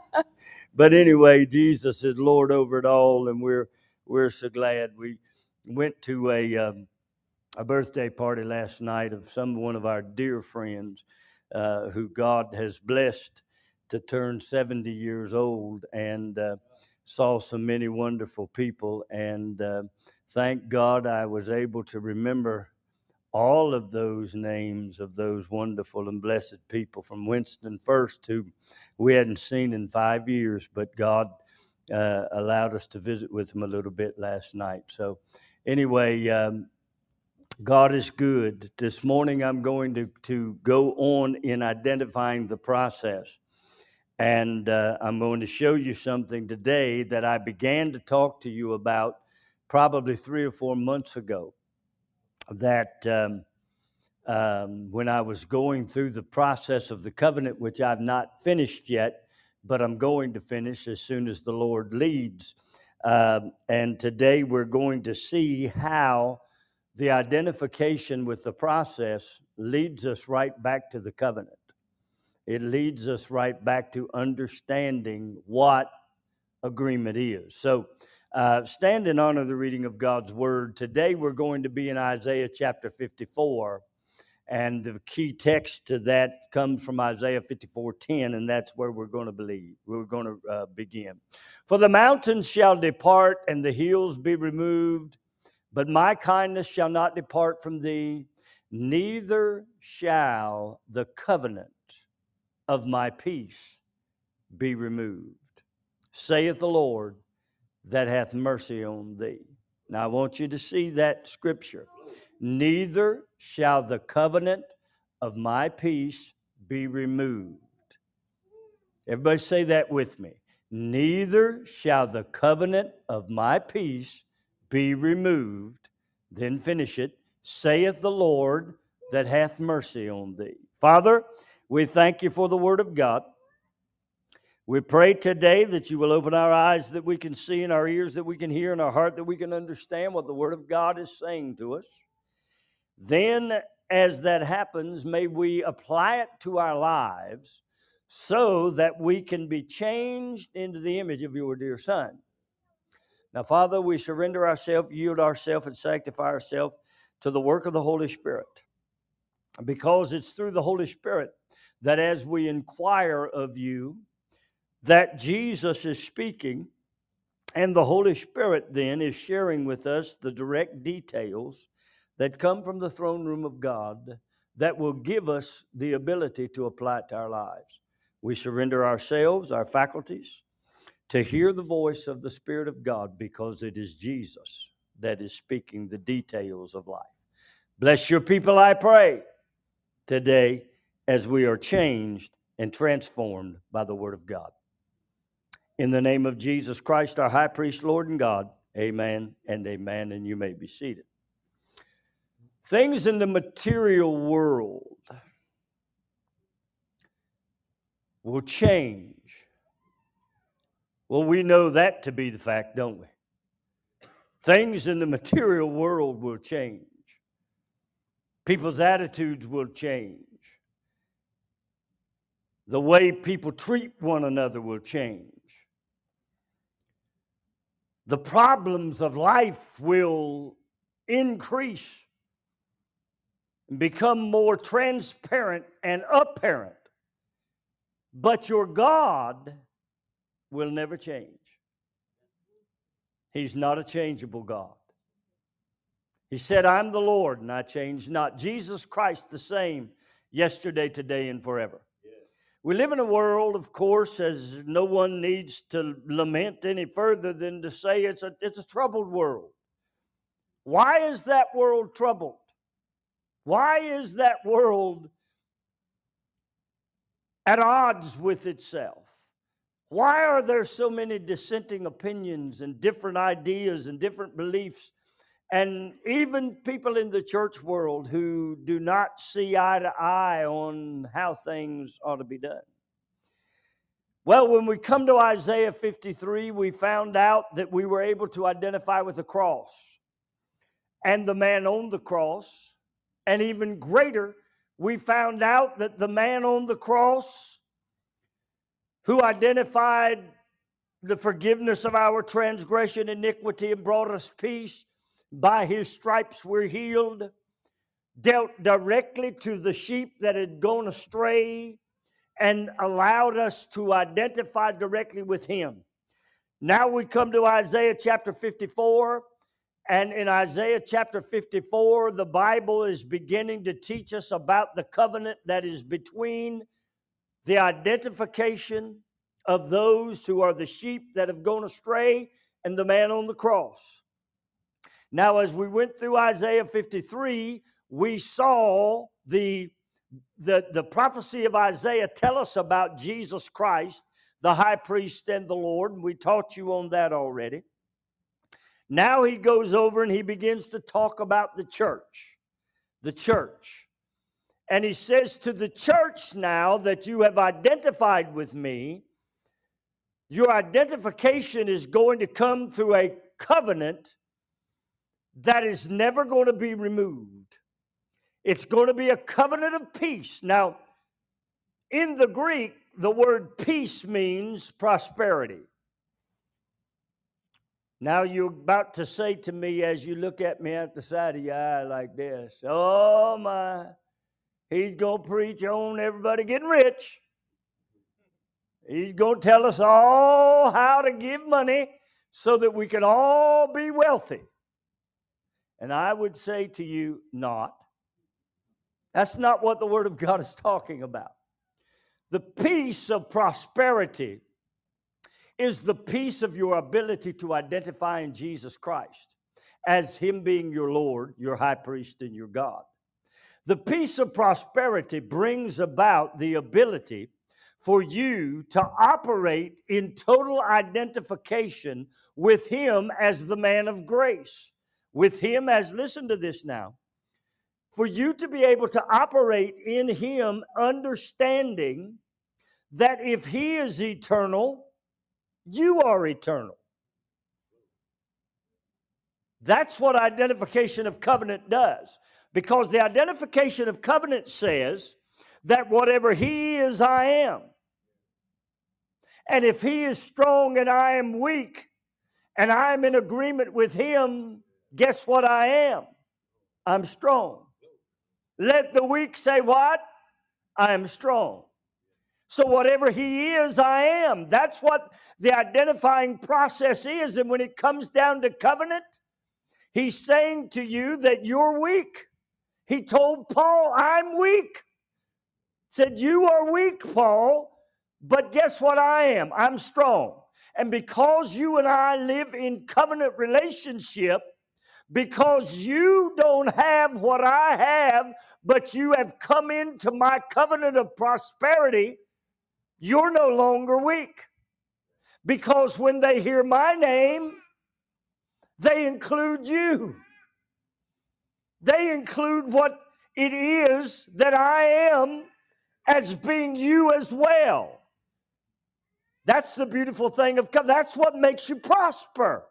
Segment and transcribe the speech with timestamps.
[0.74, 3.68] but anyway, Jesus is Lord over it all, and we're
[4.06, 4.92] we're so glad.
[4.96, 5.16] We
[5.66, 6.88] went to a um,
[7.56, 11.04] a birthday party last night of some one of our dear friends
[11.54, 13.42] uh, who God has blessed
[13.90, 16.56] to turn 70 years old, and uh,
[17.04, 19.04] saw so many wonderful people.
[19.10, 19.84] And uh,
[20.30, 22.70] thank God I was able to remember
[23.32, 28.46] all of those names of those wonderful and blessed people from Winston First, who
[28.98, 31.28] we hadn't seen in five years, but God
[31.92, 34.82] uh, allowed us to visit with them a little bit last night.
[34.88, 35.18] So,
[35.66, 36.66] anyway, um,
[37.64, 38.70] God is good.
[38.76, 43.38] This morning, I'm going to, to go on in identifying the process.
[44.18, 48.50] And uh, I'm going to show you something today that I began to talk to
[48.50, 49.16] you about
[49.68, 51.54] probably three or four months ago
[52.60, 53.44] that um,
[54.26, 58.88] um, when I was going through the process of the covenant, which I've not finished
[58.88, 59.24] yet,
[59.64, 62.54] but I'm going to finish as soon as the Lord leads.
[63.04, 66.40] Um, and today we're going to see how
[66.94, 71.56] the identification with the process leads us right back to the covenant.
[72.46, 75.90] It leads us right back to understanding what
[76.62, 77.56] agreement is.
[77.56, 77.86] So,
[78.34, 80.76] uh, stand in honor of the reading of God's word.
[80.76, 83.82] Today we're going to be in Isaiah chapter 54.
[84.48, 89.06] And the key text to that comes from Isaiah 54 10, and that's where we're
[89.06, 89.76] going to believe.
[89.86, 91.20] We're going to uh, begin.
[91.66, 95.16] For the mountains shall depart and the hills be removed,
[95.72, 98.26] but my kindness shall not depart from thee,
[98.70, 101.68] neither shall the covenant
[102.66, 103.78] of my peace
[104.56, 105.62] be removed,
[106.10, 107.16] saith the Lord
[107.84, 109.40] that hath mercy on thee.
[109.88, 111.86] Now I want you to see that scripture.
[112.40, 114.64] Neither shall the covenant
[115.20, 116.34] of my peace
[116.68, 117.58] be removed.
[119.08, 120.30] Everybody say that with me.
[120.70, 124.24] Neither shall the covenant of my peace
[124.70, 125.88] be removed.
[126.30, 127.12] Then finish it.
[127.42, 128.74] Saith the Lord
[129.10, 130.56] that hath mercy on thee.
[130.72, 131.24] Father,
[131.68, 133.22] we thank you for the word of God.
[134.64, 137.88] We pray today that you will open our eyes that we can see and our
[137.88, 140.52] ears that we can hear and our heart that we can understand what the Word
[140.52, 142.04] of God is saying to us.
[142.96, 147.64] Then, as that happens, may we apply it to our lives
[148.06, 152.18] so that we can be changed into the image of your dear Son.
[153.34, 156.78] Now, Father, we surrender ourselves, yield ourselves, and sanctify ourselves
[157.22, 158.46] to the work of the Holy Spirit
[159.64, 161.30] because it's through the Holy Spirit
[161.80, 163.96] that as we inquire of you,
[164.82, 166.68] that Jesus is speaking,
[167.54, 171.68] and the Holy Spirit then is sharing with us the direct details
[172.18, 174.18] that come from the throne room of God
[174.56, 177.80] that will give us the ability to apply it to our lives.
[178.20, 180.44] We surrender ourselves, our faculties,
[181.08, 185.34] to hear the voice of the Spirit of God because it is Jesus that is
[185.34, 187.02] speaking the details of life.
[187.78, 189.22] Bless your people, I pray,
[190.06, 190.66] today
[191.08, 194.52] as we are changed and transformed by the Word of God.
[195.78, 200.12] In the name of Jesus Christ, our high priest, Lord and God, amen and amen.
[200.12, 201.04] And you may be seated.
[202.66, 204.98] Things in the material world
[208.22, 209.46] will change.
[211.08, 213.06] Well, we know that to be the fact, don't we?
[214.42, 216.86] Things in the material world will change.
[218.44, 220.18] People's attitudes will change.
[222.66, 225.31] The way people treat one another will change
[228.06, 230.56] the problems of life will
[231.08, 232.06] increase
[233.68, 236.74] and become more transparent and apparent.
[238.14, 239.54] But your God
[240.50, 241.28] will never change.
[243.32, 244.74] He's not a changeable God.
[246.28, 248.38] He said, I'm the Lord and I change not.
[248.38, 249.90] Jesus Christ the same
[250.30, 251.80] yesterday, today, and forever.
[252.64, 257.32] We live in a world, of course, as no one needs to lament any further
[257.32, 259.50] than to say it's a, it's a troubled world.
[260.62, 262.36] Why is that world troubled?
[263.44, 265.08] Why is that world
[267.44, 269.08] at odds with itself?
[269.88, 274.92] Why are there so many dissenting opinions and different ideas and different beliefs
[275.52, 281.06] and even people in the church world who do not see eye to eye on
[281.12, 282.62] how things ought to be done.
[284.24, 288.46] Well, when we come to Isaiah 53, we found out that we were able to
[288.46, 289.98] identify with the cross
[291.04, 292.74] and the man on the cross.
[293.26, 294.36] And even greater,
[294.78, 297.58] we found out that the man on the cross
[299.04, 300.30] who identified
[301.02, 304.86] the forgiveness of our transgression, iniquity, and brought us peace.
[305.32, 307.30] By his stripes we're healed.
[308.20, 311.78] Dealt directly to the sheep that had gone astray
[312.38, 315.82] and allowed us to identify directly with him.
[316.60, 319.22] Now we come to Isaiah chapter 54.
[319.88, 325.38] And in Isaiah chapter 54, the Bible is beginning to teach us about the covenant
[325.46, 326.62] that is between
[327.46, 329.00] the identification
[329.44, 332.30] of those who are the sheep that have gone astray
[332.62, 334.04] and the man on the cross.
[335.14, 339.68] Now, as we went through Isaiah 53, we saw the,
[340.38, 344.04] the, the prophecy of Isaiah tell us about Jesus Christ,
[344.40, 345.92] the high priest and the Lord.
[345.92, 347.62] And we taught you on that already.
[348.88, 352.38] Now he goes over and he begins to talk about the church.
[353.02, 353.88] The church.
[354.70, 359.04] And he says to the church now that you have identified with me,
[360.30, 364.16] your identification is going to come through a covenant
[365.40, 367.58] that is never going to be removed.
[368.44, 370.42] It's going to be a covenant of peace.
[370.42, 370.76] Now,
[371.90, 375.62] in the Greek, the word peace means prosperity.
[378.00, 381.36] Now you're about to say to me as you look at me at the side
[381.36, 383.86] of your eye like this, oh my,
[384.68, 387.20] he's going to preach on everybody getting rich.
[388.88, 391.90] He's going to tell us all how to give money
[392.32, 394.40] so that we can all be wealthy.
[395.82, 397.74] And I would say to you, not.
[399.12, 401.32] That's not what the Word of God is talking about.
[402.30, 404.40] The peace of prosperity
[405.58, 409.36] is the peace of your ability to identify in Jesus Christ
[409.86, 412.84] as Him being your Lord, your high priest, and your God.
[413.66, 417.30] The peace of prosperity brings about the ability
[417.80, 422.06] for you to operate in total identification
[422.36, 424.72] with Him as the man of grace,
[425.12, 426.94] with Him as, listen to this now,
[427.94, 432.18] for you to be able to operate in Him, understanding
[432.92, 434.86] that if He is eternal,
[435.64, 436.78] you are eternal.
[439.60, 442.18] That's what identification of covenant does.
[442.52, 445.14] Because the identification of covenant says
[445.64, 447.62] that whatever He is, I am.
[449.48, 451.88] And if He is strong and I am weak,
[452.56, 454.62] and I'm in agreement with Him,
[454.94, 456.04] guess what I am?
[456.86, 457.66] I'm strong.
[458.58, 460.00] Let the weak say, What?
[460.76, 461.64] I am strong.
[462.48, 464.48] So, whatever he is, I am.
[464.48, 465.10] That's what
[465.40, 467.38] the identifying process is.
[467.38, 469.04] And when it comes down to covenant,
[469.94, 472.26] he's saying to you that you're weak.
[472.86, 474.82] He told Paul, I'm weak.
[475.90, 477.70] Said, You are weak, Paul,
[478.20, 479.50] but guess what I am?
[479.56, 480.40] I'm strong.
[480.76, 484.40] And because you and I live in covenant relationship,
[485.12, 488.32] because you don't have what I have,
[488.64, 492.16] but you have come into my covenant of prosperity,
[492.98, 494.42] you're no longer weak.
[495.44, 497.52] Because when they hear my name,
[498.78, 500.16] they include you.
[501.80, 502.98] They include what
[503.36, 505.44] it is that I am
[506.06, 508.00] as being you as well.
[509.44, 510.84] That's the beautiful thing of God.
[510.84, 512.64] That's what makes you prosper.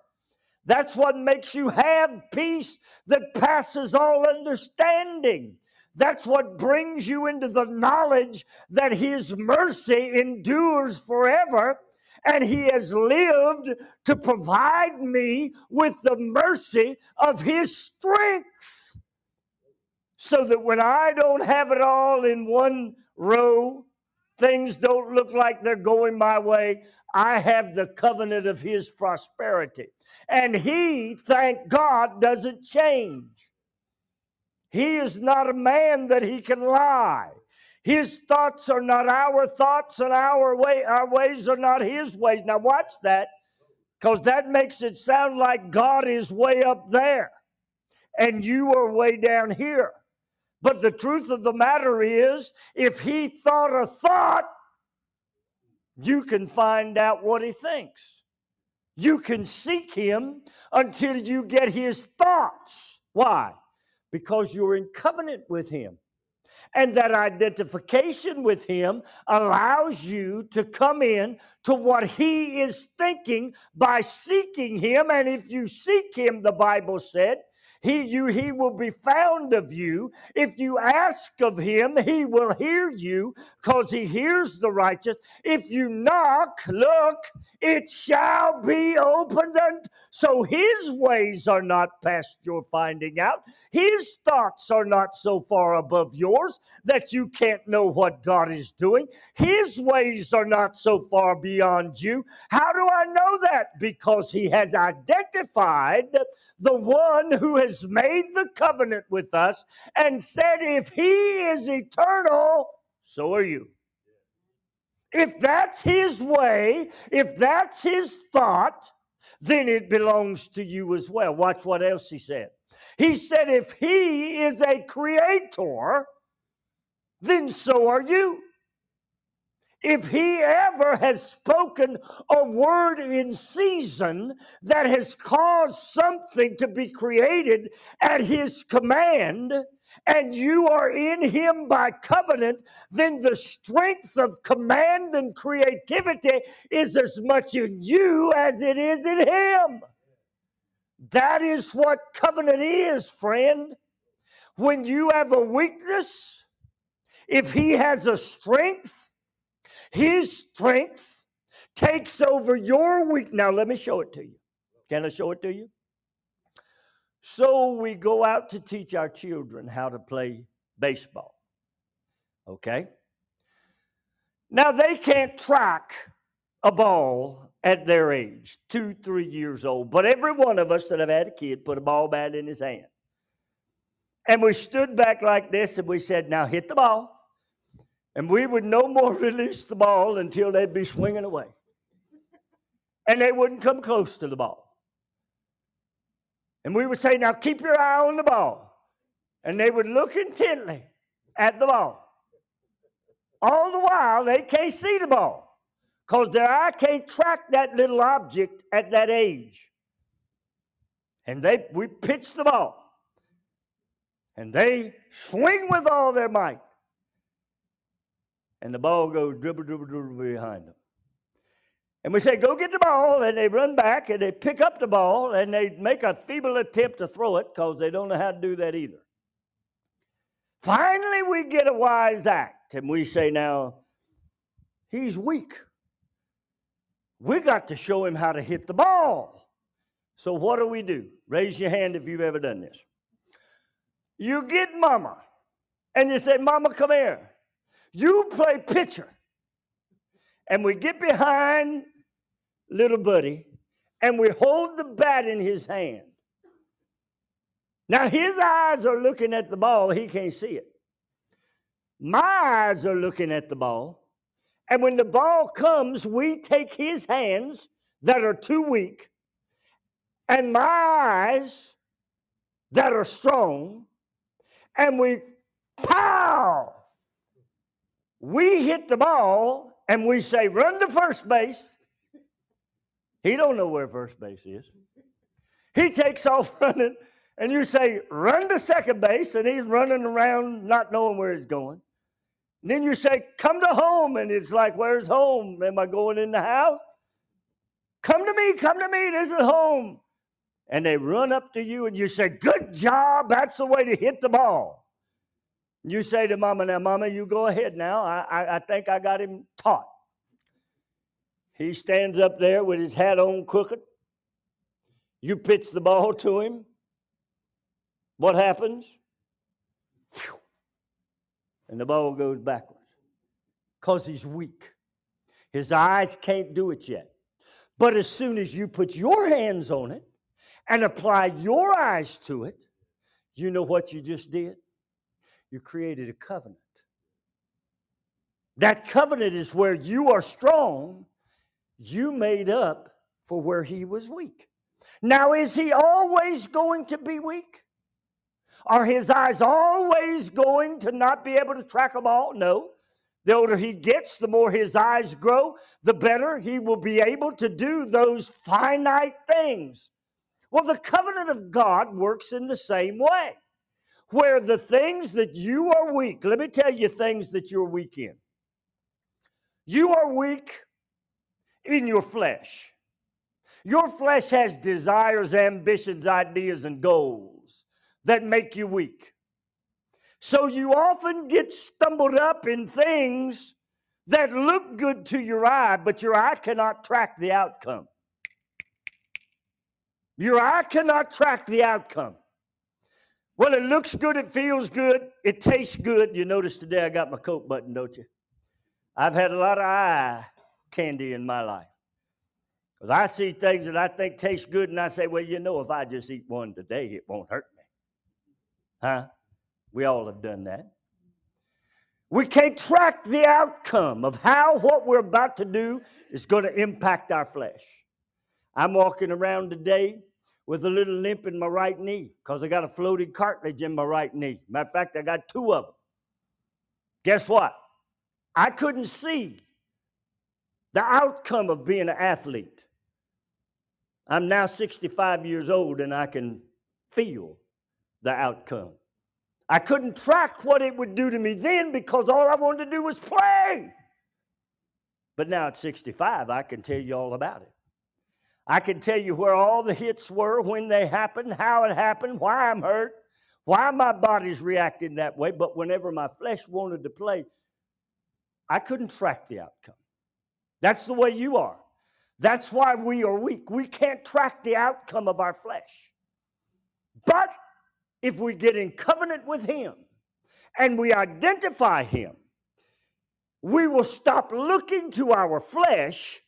[0.65, 5.57] That's what makes you have peace that passes all understanding.
[5.95, 11.79] That's what brings you into the knowledge that His mercy endures forever.
[12.25, 13.69] And He has lived
[14.05, 18.97] to provide me with the mercy of His strength.
[20.15, 23.85] So that when I don't have it all in one row,
[24.37, 29.87] things don't look like they're going my way, I have the covenant of His prosperity.
[30.29, 33.51] And He, thank God, doesn't change.
[34.71, 37.31] He is not a man that he can lie.
[37.83, 42.41] His thoughts are not our thoughts, and our way, our ways are not his ways.
[42.45, 43.27] Now watch that,
[43.99, 47.31] because that makes it sound like God is way up there
[48.17, 49.91] and you are way down here.
[50.61, 54.45] But the truth of the matter is, if he thought a thought,
[55.97, 58.23] you can find out what he thinks.
[58.95, 62.99] You can seek him until you get his thoughts.
[63.13, 63.53] Why?
[64.11, 65.97] because you're in covenant with Him.
[66.75, 73.53] And that identification with Him allows you to come in to what He is thinking
[73.75, 75.09] by seeking Him.
[75.11, 77.39] And if you seek Him, the Bible said,
[77.81, 80.11] He, you, he will be found of you.
[80.35, 85.17] If you ask of him, he will hear you because he hears the righteous.
[85.43, 87.17] If you knock, look,
[87.59, 89.57] it shall be opened.
[89.59, 93.43] And so his ways are not past your finding out.
[93.71, 98.71] His thoughts are not so far above yours that you can't know what God is
[98.71, 99.07] doing.
[99.33, 102.25] His ways are not so far beyond you.
[102.49, 103.79] How do I know that?
[103.79, 106.05] Because he has identified
[106.61, 109.65] the one who has made the covenant with us
[109.95, 112.69] and said, if he is eternal,
[113.03, 113.69] so are you.
[115.11, 118.91] If that's his way, if that's his thought,
[119.41, 121.35] then it belongs to you as well.
[121.35, 122.49] Watch what else he said.
[122.97, 126.05] He said, if he is a creator,
[127.21, 128.41] then so are you
[129.83, 131.97] if he ever has spoken
[132.29, 137.69] a word in season that has caused something to be created
[137.99, 139.53] at his command,
[140.07, 142.59] and you are in him by covenant,
[142.91, 146.39] then the strength of command and creativity
[146.71, 149.81] is as much in you as it is in him.
[151.11, 153.75] That is what covenant is, friend.
[154.55, 156.45] When you have a weakness,
[157.27, 159.10] if he has a strength,
[159.91, 161.25] his strength
[161.75, 163.33] takes over your weak.
[163.33, 164.35] Now, let me show it to you.
[164.89, 165.69] Can I show it to you?
[167.21, 170.45] So, we go out to teach our children how to play
[170.79, 171.35] baseball.
[172.47, 172.87] Okay?
[174.49, 175.93] Now, they can't track
[176.63, 179.91] a ball at their age, two, three years old.
[179.91, 182.47] But every one of us that have had a kid put a ball bat in
[182.47, 182.85] his hand.
[184.27, 187.20] And we stood back like this and we said, Now hit the ball.
[188.15, 191.45] And we would no more release the ball until they'd be swinging away.
[193.07, 194.67] And they wouldn't come close to the ball.
[196.63, 198.67] And we would say, Now keep your eye on the ball.
[199.43, 200.83] And they would look intently
[201.35, 201.97] at the ball.
[203.41, 205.57] All the while, they can't see the ball
[206.07, 209.71] because their eye can't track that little object at that age.
[211.25, 212.77] And they we pitch the ball.
[214.37, 216.59] And they swing with all their might
[218.61, 220.75] and the ball goes dribble, dribble, dribble behind them.
[222.03, 223.23] And we say, Go get the ball.
[223.23, 226.57] And they run back and they pick up the ball and they make a feeble
[226.57, 229.01] attempt to throw it because they don't know how to do that either.
[230.61, 233.75] Finally, we get a wise act and we say, Now,
[234.89, 235.53] he's weak.
[237.19, 239.47] We got to show him how to hit the ball.
[240.15, 241.07] So, what do we do?
[241.27, 242.79] Raise your hand if you've ever done this.
[244.17, 245.17] You get mama
[245.95, 247.30] and you say, Mama, come here.
[247.93, 249.07] You play pitcher.
[250.49, 251.83] And we get behind
[252.69, 253.45] little buddy
[254.01, 256.01] and we hold the bat in his hand.
[257.87, 260.67] Now his eyes are looking at the ball, he can't see it.
[261.99, 264.07] My eyes are looking at the ball.
[264.69, 267.67] And when the ball comes, we take his hands
[268.01, 269.11] that are too weak
[270.31, 271.75] and my eyes
[272.71, 273.85] that are strong,
[274.77, 275.19] and we
[275.83, 276.73] pow
[278.21, 281.75] we hit the ball and we say, run to first base.
[283.23, 284.69] He don't know where first base is.
[285.73, 286.95] He takes off running,
[287.37, 291.45] and you say, run to second base, and he's running around not knowing where he's
[291.45, 291.81] going.
[292.61, 295.61] And then you say, come to home, and it's like, where's home?
[295.63, 296.79] Am I going in the house?
[298.01, 299.99] Come to me, come to me, this is home.
[300.69, 303.95] And they run up to you, and you say, good job, that's the way to
[303.95, 304.80] hit the ball.
[305.83, 308.03] You say to mama, now, mama, you go ahead now.
[308.03, 309.87] I, I, I think I got him taught.
[311.55, 313.79] He stands up there with his hat on crooked.
[315.21, 316.65] You pitch the ball to him.
[318.17, 318.91] What happens?
[321.69, 322.87] And the ball goes backwards
[323.79, 324.71] because he's weak.
[325.53, 327.09] His eyes can't do it yet.
[327.77, 330.03] But as soon as you put your hands on it
[330.67, 332.57] and apply your eyes to it,
[333.33, 334.55] you know what you just did?
[335.51, 336.57] You created a covenant.
[338.57, 341.05] That covenant is where you are strong,
[341.77, 342.91] you made up
[343.27, 344.47] for where he was weak.
[345.01, 347.63] Now, is he always going to be weak?
[348.65, 352.33] Are his eyes always going to not be able to track them all?
[352.33, 352.69] No.
[353.25, 357.31] The older he gets, the more his eyes grow, the better he will be able
[357.33, 359.91] to do those finite things.
[360.49, 363.35] Well, the covenant of God works in the same way
[364.11, 367.97] where the things that you are weak, let me tell you things that you're weak
[367.97, 368.15] in.
[369.65, 370.51] You are weak
[371.65, 372.73] in your flesh.
[373.63, 377.65] Your flesh has desires, ambitions, ideas, and goals
[378.05, 379.13] that make you weak.
[380.19, 383.55] So you often get stumbled up in things
[384.07, 387.87] that look good to your eye, but your eye cannot track the outcome.
[390.17, 392.15] Your eye cannot track the outcome.
[393.41, 396.15] Well, it looks good, it feels good, it tastes good.
[396.15, 398.03] You notice today I got my coat button, don't you?
[398.95, 400.23] I've had a lot of eye
[400.69, 401.65] candy in my life.
[402.77, 405.59] Because I see things that I think taste good, and I say, well, you know,
[405.59, 407.63] if I just eat one today, it won't hurt me.
[408.83, 409.07] Huh?
[409.71, 410.73] We all have done that.
[412.11, 415.81] We can't track the outcome of how what we're about to do
[416.11, 417.87] is going to impact our flesh.
[418.55, 420.03] I'm walking around today
[420.51, 423.73] with a little limp in my right knee because I got a floating cartilage in
[423.73, 424.41] my right knee.
[424.49, 425.73] Matter of fact, I got two of them.
[427.05, 427.55] Guess what?
[428.35, 429.37] I couldn't see
[430.73, 432.65] the outcome of being an athlete.
[434.09, 436.41] I'm now 65 years old and I can
[436.91, 437.37] feel
[438.01, 438.71] the outcome.
[439.47, 442.71] I couldn't track what it would do to me then because all I wanted to
[442.71, 443.71] do was play.
[445.15, 447.51] But now at 65, I can tell you all about it.
[448.51, 452.19] I can tell you where all the hits were, when they happened, how it happened,
[452.19, 452.91] why I'm hurt,
[453.45, 455.31] why my body's reacting that way.
[455.31, 457.23] But whenever my flesh wanted to play,
[458.49, 459.75] I couldn't track the outcome.
[460.59, 461.55] That's the way you are.
[462.19, 463.49] That's why we are weak.
[463.49, 465.93] We can't track the outcome of our flesh.
[467.05, 467.29] But
[468.01, 469.75] if we get in covenant with Him
[470.59, 472.17] and we identify Him,
[473.41, 476.19] we will stop looking to our flesh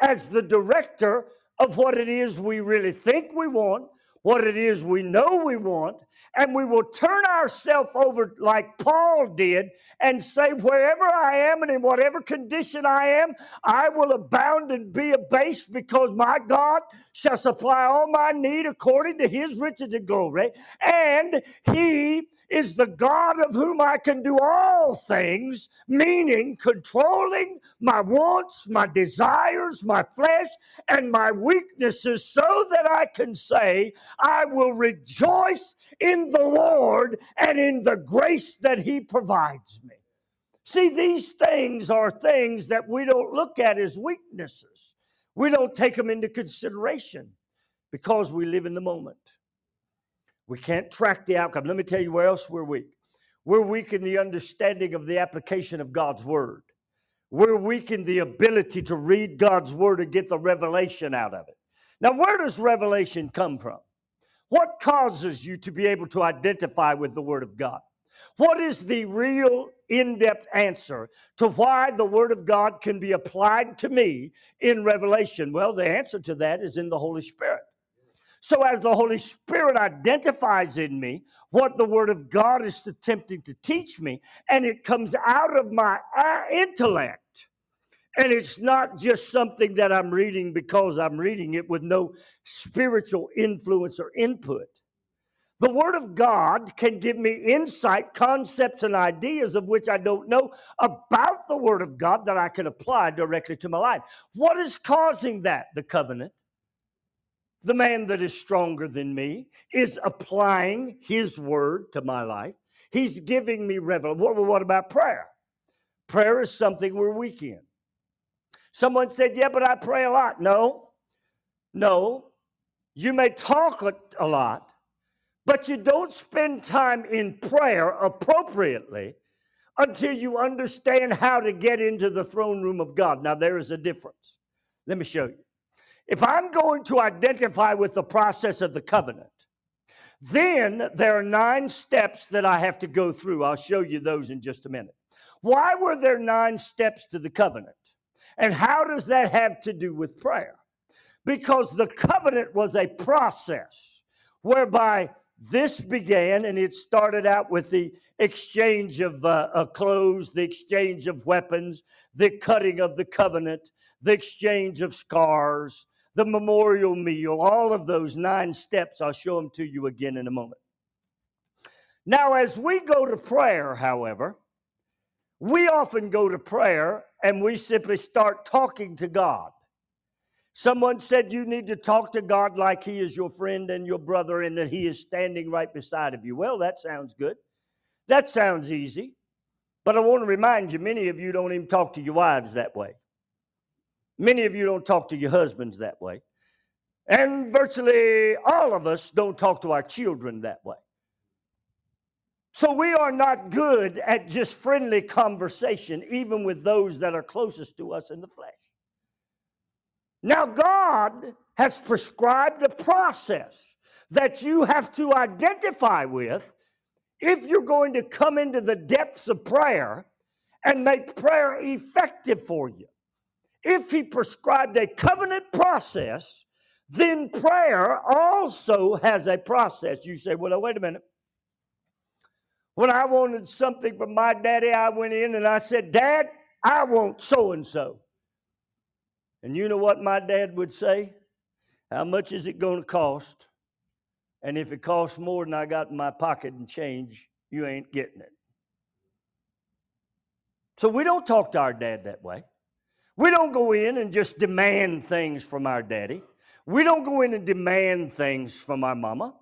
[0.00, 1.26] as the director
[1.58, 3.88] of what it is we really think we want,
[4.22, 5.98] what it is we know we want,
[6.36, 9.70] and we will turn ourselves over like Paul did
[10.00, 13.34] and say, Wherever I am and in whatever condition I am,
[13.64, 16.82] I will abound and be abased because my God
[17.12, 20.50] shall supply all my need according to his riches and glory.
[20.84, 28.00] And he is the God of whom I can do all things, meaning controlling my
[28.00, 30.48] wants, my desires, my flesh,
[30.88, 37.58] and my weaknesses, so that I can say, I will rejoice in the Lord and
[37.58, 39.94] in the grace that He provides me.
[40.64, 44.96] See, these things are things that we don't look at as weaknesses.
[45.34, 47.30] We don't take them into consideration
[47.92, 49.35] because we live in the moment.
[50.48, 51.64] We can't track the outcome.
[51.64, 52.86] Let me tell you where else we're weak.
[53.44, 56.62] We're weak in the understanding of the application of God's word.
[57.30, 61.46] We're weak in the ability to read God's word and get the revelation out of
[61.48, 61.54] it.
[62.00, 63.78] Now, where does revelation come from?
[64.48, 67.80] What causes you to be able to identify with the word of God?
[68.36, 73.12] What is the real in depth answer to why the Word of God can be
[73.12, 75.52] applied to me in Revelation?
[75.52, 77.62] Well, the answer to that is in the Holy Spirit.
[78.40, 83.42] So, as the Holy Spirit identifies in me what the Word of God is attempting
[83.42, 84.20] to teach me,
[84.50, 87.48] and it comes out of my uh, intellect,
[88.16, 93.28] and it's not just something that I'm reading because I'm reading it with no spiritual
[93.36, 94.68] influence or input.
[95.60, 100.28] The Word of God can give me insight, concepts, and ideas of which I don't
[100.28, 104.02] know about the Word of God that I can apply directly to my life.
[104.34, 105.68] What is causing that?
[105.74, 106.32] The covenant
[107.66, 112.54] the man that is stronger than me, is applying his word to my life.
[112.92, 114.20] He's giving me revelation.
[114.20, 115.26] What, what about prayer?
[116.06, 117.60] Prayer is something we're weak in.
[118.70, 120.40] Someone said, Yeah, but I pray a lot.
[120.40, 120.90] No,
[121.74, 122.26] no.
[122.94, 123.82] You may talk
[124.18, 124.66] a lot,
[125.44, 129.16] but you don't spend time in prayer appropriately
[129.76, 133.24] until you understand how to get into the throne room of God.
[133.24, 134.38] Now, there is a difference.
[134.86, 135.45] Let me show you.
[136.08, 139.28] If I'm going to identify with the process of the covenant,
[140.20, 143.44] then there are nine steps that I have to go through.
[143.44, 144.94] I'll show you those in just a minute.
[145.40, 147.76] Why were there nine steps to the covenant?
[148.38, 150.56] And how does that have to do with prayer?
[151.24, 154.02] Because the covenant was a process
[154.42, 155.10] whereby
[155.50, 161.06] this began, and it started out with the exchange of uh, uh, clothes, the exchange
[161.06, 161.82] of weapons,
[162.14, 168.16] the cutting of the covenant, the exchange of scars, the memorial meal, all of those
[168.16, 169.00] nine steps.
[169.00, 170.60] I'll show them to you again in a moment.
[172.06, 174.38] Now, as we go to prayer, however,
[175.38, 179.50] we often go to prayer and we simply start talking to God.
[180.54, 183.98] Someone said you need to talk to God like He is your friend and your
[183.98, 186.34] brother and that He is standing right beside of you.
[186.34, 187.36] Well, that sounds good.
[188.08, 189.16] That sounds easy.
[189.84, 192.54] But I want to remind you, many of you don't even talk to your wives
[192.54, 192.94] that way.
[194.18, 196.22] Many of you don't talk to your husbands that way.
[197.08, 200.76] And virtually all of us don't talk to our children that way.
[202.52, 207.76] So we are not good at just friendly conversation, even with those that are closest
[207.76, 208.54] to us in the flesh.
[210.22, 213.76] Now, God has prescribed a process
[214.10, 216.54] that you have to identify with
[217.20, 220.06] if you're going to come into the depths of prayer
[220.64, 222.86] and make prayer effective for you.
[223.68, 226.44] If He prescribed a covenant process,
[226.88, 230.06] then prayer also has a process.
[230.06, 231.02] You say, well, wait a minute.
[232.76, 236.28] When I wanted something from my daddy, I went in and I said, Dad,
[236.62, 238.00] I want so and so.
[239.42, 241.14] And you know what my dad would say?
[241.90, 243.48] How much is it going to cost?
[244.42, 247.90] And if it costs more than I got in my pocket and change, you ain't
[247.92, 248.32] getting it.
[250.76, 252.44] So we don't talk to our dad that way.
[253.16, 256.22] We don't go in and just demand things from our daddy.
[256.66, 259.34] We don't go in and demand things from our mama.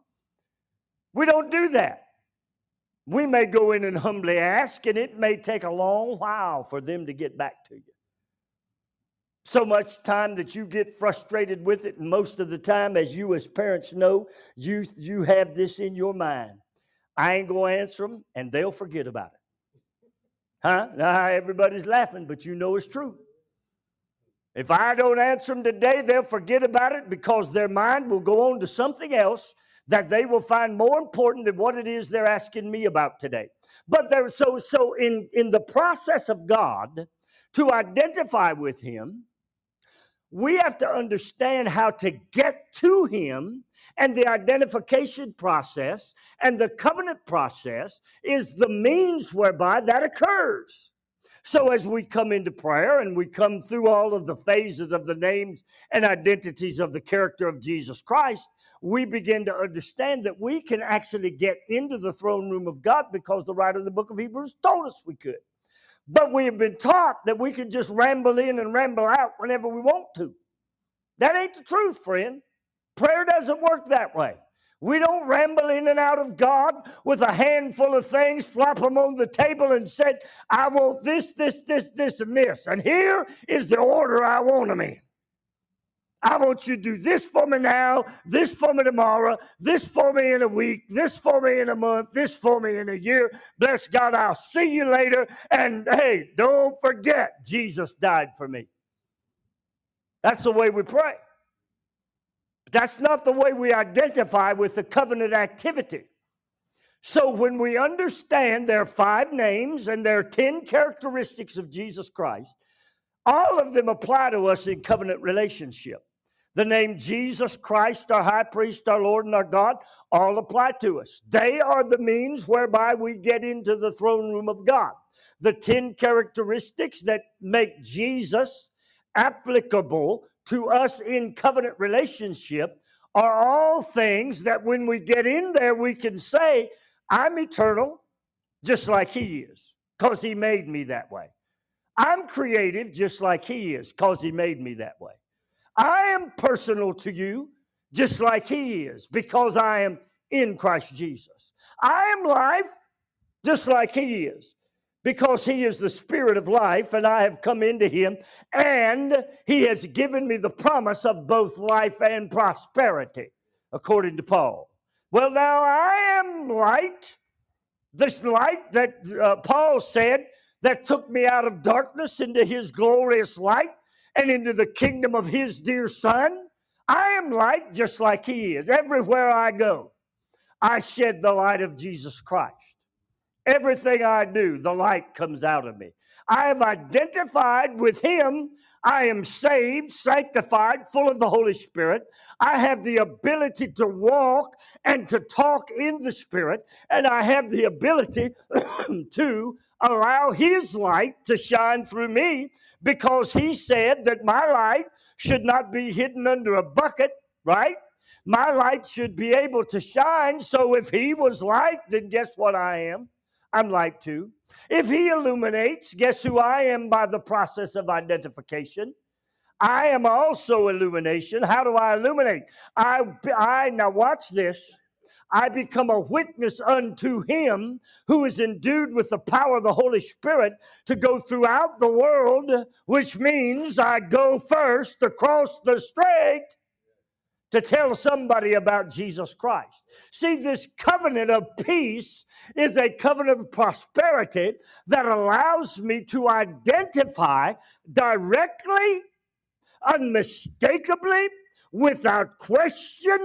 [1.12, 2.02] We don't do that.
[3.06, 6.80] We may go in and humbly ask, and it may take a long while for
[6.80, 7.82] them to get back to you.
[9.44, 13.14] So much time that you get frustrated with it, and most of the time, as
[13.14, 16.58] you as parents know, you, you have this in your mind.
[17.16, 19.80] I ain't going to answer them, and they'll forget about it.
[20.62, 20.88] Huh?
[20.96, 23.18] Now, everybody's laughing, but you know it's true.
[24.54, 28.52] If I don't answer them today, they'll forget about it because their mind will go
[28.52, 29.54] on to something else
[29.88, 33.48] that they will find more important than what it is they're asking me about today.
[33.88, 37.08] But there, so so in in the process of God
[37.54, 39.24] to identify with Him,
[40.30, 43.64] we have to understand how to get to Him.
[43.96, 50.90] And the identification process and the covenant process is the means whereby that occurs.
[51.44, 55.06] So, as we come into prayer and we come through all of the phases of
[55.06, 58.48] the names and identities of the character of Jesus Christ,
[58.82, 63.06] we begin to understand that we can actually get into the throne room of God
[63.12, 65.36] because the writer of the book of Hebrews told us we could.
[66.08, 69.68] But we have been taught that we can just ramble in and ramble out whenever
[69.68, 70.34] we want to.
[71.18, 72.42] That ain't the truth, friend.
[72.96, 74.36] Prayer doesn't work that way.
[74.84, 76.74] We don't ramble in and out of God
[77.06, 80.18] with a handful of things, flop them on the table, and said,
[80.50, 82.66] I want this, this, this, this, and this.
[82.66, 85.00] And here is the order I want them in.
[86.22, 90.12] I want you to do this for me now, this for me tomorrow, this for
[90.12, 92.94] me in a week, this for me in a month, this for me in a
[92.94, 93.32] year.
[93.58, 95.26] Bless God, I'll see you later.
[95.50, 98.68] And hey, don't forget, Jesus died for me.
[100.22, 101.14] That's the way we pray.
[102.74, 106.06] That's not the way we identify with the covenant activity.
[107.02, 112.10] So when we understand there are five names and there are 10 characteristics of Jesus
[112.10, 112.56] Christ,
[113.24, 116.04] all of them apply to us in covenant relationship.
[116.56, 119.76] The name Jesus Christ, our high priest, our Lord, and our God,
[120.10, 121.22] all apply to us.
[121.28, 124.94] They are the means whereby we get into the throne room of God.
[125.40, 128.72] The 10 characteristics that make Jesus
[129.14, 132.80] applicable to us in covenant relationship
[133.14, 136.70] are all things that when we get in there, we can say,
[137.10, 138.02] I'm eternal,
[138.64, 141.28] just like He is, because He made me that way.
[141.96, 145.12] I'm creative, just like He is, because He made me that way.
[145.76, 147.50] I am personal to you
[147.92, 149.98] just like He is because I am
[150.30, 151.54] in Christ Jesus.
[151.80, 152.74] I am life
[153.46, 154.56] just like He is
[155.04, 158.16] because He is the Spirit of life and I have come into Him
[158.52, 163.28] and He has given me the promise of both life and prosperity,
[163.72, 164.70] according to Paul.
[165.12, 167.16] Well, now I am light.
[167.92, 170.26] This light that uh, Paul said
[170.62, 173.70] that took me out of darkness into His glorious light
[174.16, 176.46] and into the kingdom of his dear son.
[176.88, 178.68] I am light just like he is.
[178.68, 179.92] Everywhere I go,
[180.60, 182.83] I shed the light of Jesus Christ.
[183.46, 185.90] Everything I do, the light comes out of me.
[186.28, 188.50] I have identified with him.
[188.82, 192.04] I am saved, sanctified, full of the Holy Spirit.
[192.40, 194.54] I have the ability to walk
[194.84, 198.30] and to talk in the Spirit, and I have the ability
[199.12, 202.50] to allow His light to shine through me
[202.82, 207.10] because he said that my light should not be hidden under a bucket,
[207.44, 207.76] right?
[208.26, 210.40] My light should be able to shine.
[210.40, 213.08] So if he was light, then guess what I am?
[213.54, 214.32] I'm light too.
[214.68, 218.94] If he illuminates, guess who I am by the process of identification?
[219.60, 221.42] I am also illumination.
[221.44, 222.42] How do I illuminate?
[222.76, 223.02] I,
[223.36, 224.60] I now watch this.
[225.30, 230.00] I become a witness unto him who is endued with the power of the Holy
[230.00, 230.52] Spirit
[230.86, 232.50] to go throughout the world,
[232.86, 236.42] which means I go first across the strait
[237.54, 239.84] to tell somebody about Jesus Christ.
[240.10, 242.24] See, this covenant of peace
[242.56, 244.54] is a covenant of prosperity
[244.88, 247.52] that allows me to identify
[247.92, 249.02] directly,
[249.86, 251.28] unmistakably,
[251.70, 253.20] without question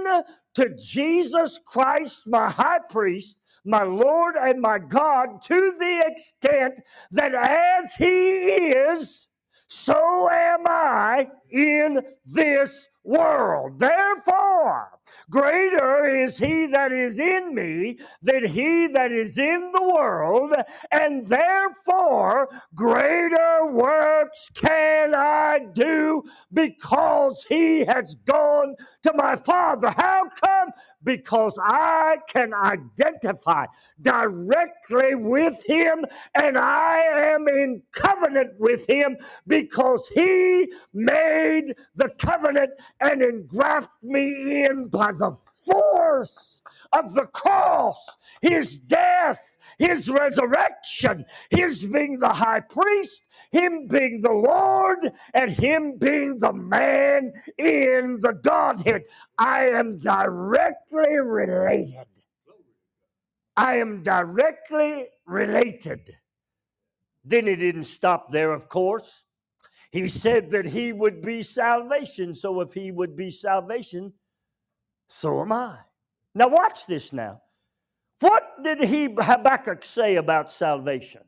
[0.54, 7.34] to Jesus Christ, my high priest, my Lord and my God, to the extent that
[7.34, 9.26] as He is,
[9.66, 13.78] so am I in this world.
[13.78, 14.90] Therefore,
[15.30, 20.54] greater is he that is in me than he that is in the world,
[20.90, 29.90] and therefore greater works can I do because he has gone to my Father.
[29.90, 30.70] How come?
[31.04, 33.66] Because I can identify
[34.02, 42.72] directly with him and I am in covenant with him because he made the covenant
[43.00, 51.84] and engraft me in by the force of the cross, his death, his resurrection, his
[51.86, 58.38] being the high priest, him being the Lord, and him being the man in the
[58.42, 59.02] Godhead.
[59.38, 62.06] I am directly related.
[63.56, 66.16] I am directly related.
[67.24, 69.26] Then he didn't stop there, of course.
[69.90, 72.34] He said that he would be salvation.
[72.34, 74.12] So if he would be salvation,
[75.08, 75.78] so am I.
[76.34, 77.42] Now, watch this now.
[78.20, 81.22] What did he, Habakkuk say about salvation?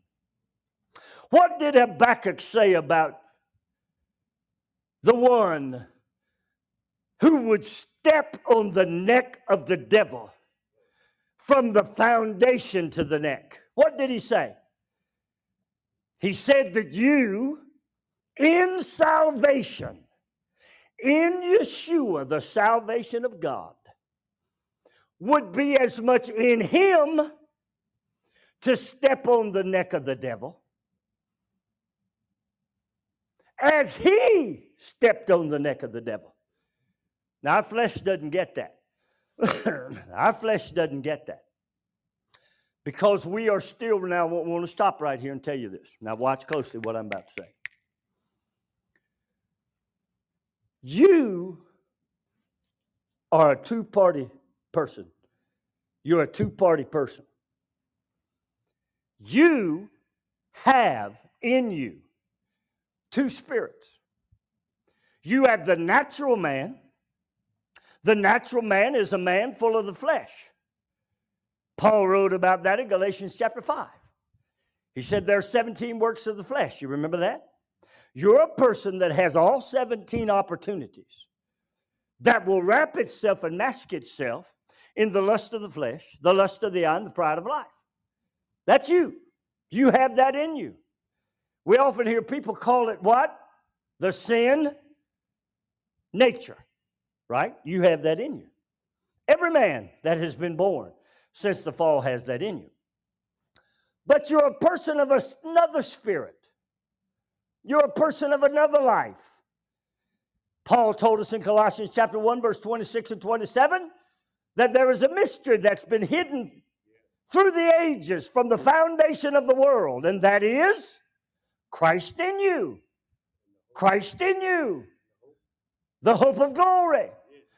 [1.32, 3.18] What did Habakkuk say about
[5.02, 5.86] the one
[7.22, 10.30] who would step on the neck of the devil
[11.38, 13.58] from the foundation to the neck?
[13.74, 14.54] What did he say?
[16.20, 17.60] He said that you
[18.36, 20.04] in salvation,
[21.02, 23.74] in Yeshua, the salvation of God,
[25.18, 27.22] would be as much in Him
[28.60, 30.61] to step on the neck of the devil
[33.62, 36.34] as He stepped on the neck of the devil.
[37.42, 38.76] Now, our flesh doesn't get that.
[40.14, 41.44] our flesh doesn't get that.
[42.84, 45.96] Because we are still, now, I want to stop right here and tell you this.
[46.00, 47.48] Now, watch closely what I'm about to say.
[50.82, 51.64] You
[53.30, 54.28] are a two party
[54.72, 55.06] person.
[56.02, 57.24] You're a two party person.
[59.20, 59.88] You
[60.52, 62.01] have in you
[63.12, 64.00] two spirits.
[65.22, 66.80] You have the natural man.
[68.02, 70.32] The natural man is a man full of the flesh.
[71.76, 73.86] Paul wrote about that in Galatians chapter 5.
[74.94, 76.82] He said there are 17 works of the flesh.
[76.82, 77.44] You remember that?
[78.14, 81.28] You're a person that has all 17 opportunities
[82.20, 84.52] that will wrap itself and mask itself
[84.96, 87.46] in the lust of the flesh, the lust of the eye, and the pride of
[87.46, 87.66] life.
[88.66, 89.16] That's you.
[89.70, 90.74] You have that in you.
[91.64, 93.38] We often hear people call it what?
[94.00, 94.74] The sin
[96.12, 96.58] nature,
[97.28, 97.54] right?
[97.64, 98.46] You have that in you.
[99.28, 100.92] Every man that has been born
[101.30, 102.70] since the fall has that in you.
[104.06, 105.10] But you're a person of
[105.44, 106.50] another spirit.
[107.64, 109.22] You're a person of another life.
[110.64, 113.90] Paul told us in Colossians chapter 1, verse 26 and 27,
[114.56, 116.62] that there is a mystery that's been hidden
[117.30, 121.00] through the ages from the foundation of the world, and that is
[121.72, 122.80] Christ in you.
[123.74, 124.84] Christ in you.
[126.02, 127.08] The hope of glory.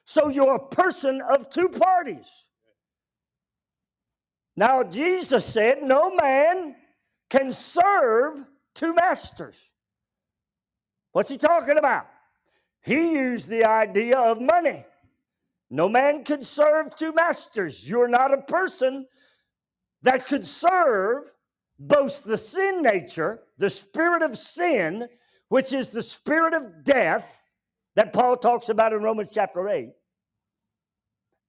[0.07, 2.49] So you're a person of two parties.
[4.57, 6.77] Now, Jesus said, No man
[7.29, 9.73] can serve two masters.
[11.13, 12.07] What's he talking about?
[12.83, 14.85] He used the idea of money.
[15.71, 17.89] No man could serve two masters.
[17.89, 19.07] You're not a person
[20.03, 21.25] that could serve
[21.79, 25.09] both the sin nature, the spirit of sin,
[25.49, 27.49] which is the spirit of death
[27.97, 29.91] that Paul talks about in Romans chapter 8,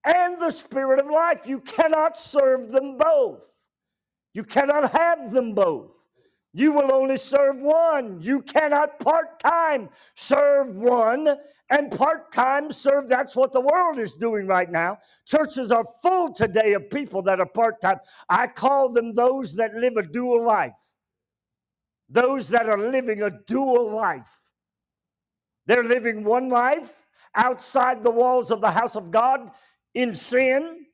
[0.06, 1.48] and the spirit of life.
[1.48, 3.68] You cannot serve them both.
[4.34, 6.08] You cannot have them both.
[6.54, 8.22] You will only serve one.
[8.22, 11.38] You cannot part time serve one
[11.70, 13.08] and part time serve.
[13.08, 15.00] That's what the world is doing right now.
[15.26, 18.00] Churches are full today of people that are part time.
[18.30, 20.78] I call them those that live a dual life,
[22.10, 24.42] those that are living a dual life.
[25.66, 29.50] They're living one life outside the walls of the house of God
[29.94, 30.86] in sin,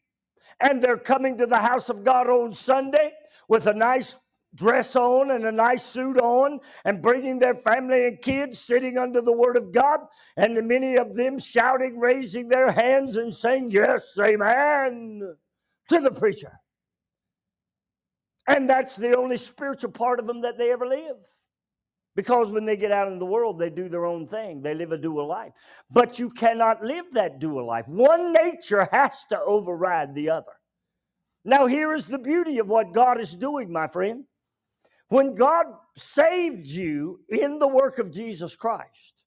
[0.60, 3.12] and they're coming to the house of God on Sunday
[3.50, 4.18] with a nice
[4.56, 9.22] dress on and a nice suit on and bringing their family and kids sitting under
[9.22, 10.02] the word of God.
[10.36, 15.36] And many of them shouting raising their hands and saying yes amen
[15.90, 16.60] to the preacher.
[18.48, 21.18] And that's the only spiritual part of them that they ever live.
[22.14, 24.62] Because when they get out in the world they do their own thing.
[24.62, 25.54] They live a dual life.
[25.90, 27.88] But you cannot live that dual life.
[27.88, 30.52] One nature has to override the other.
[31.46, 34.26] Now here is the beauty of what God is doing my friend
[35.12, 35.66] when God
[35.98, 39.26] saved you in the work of Jesus Christ,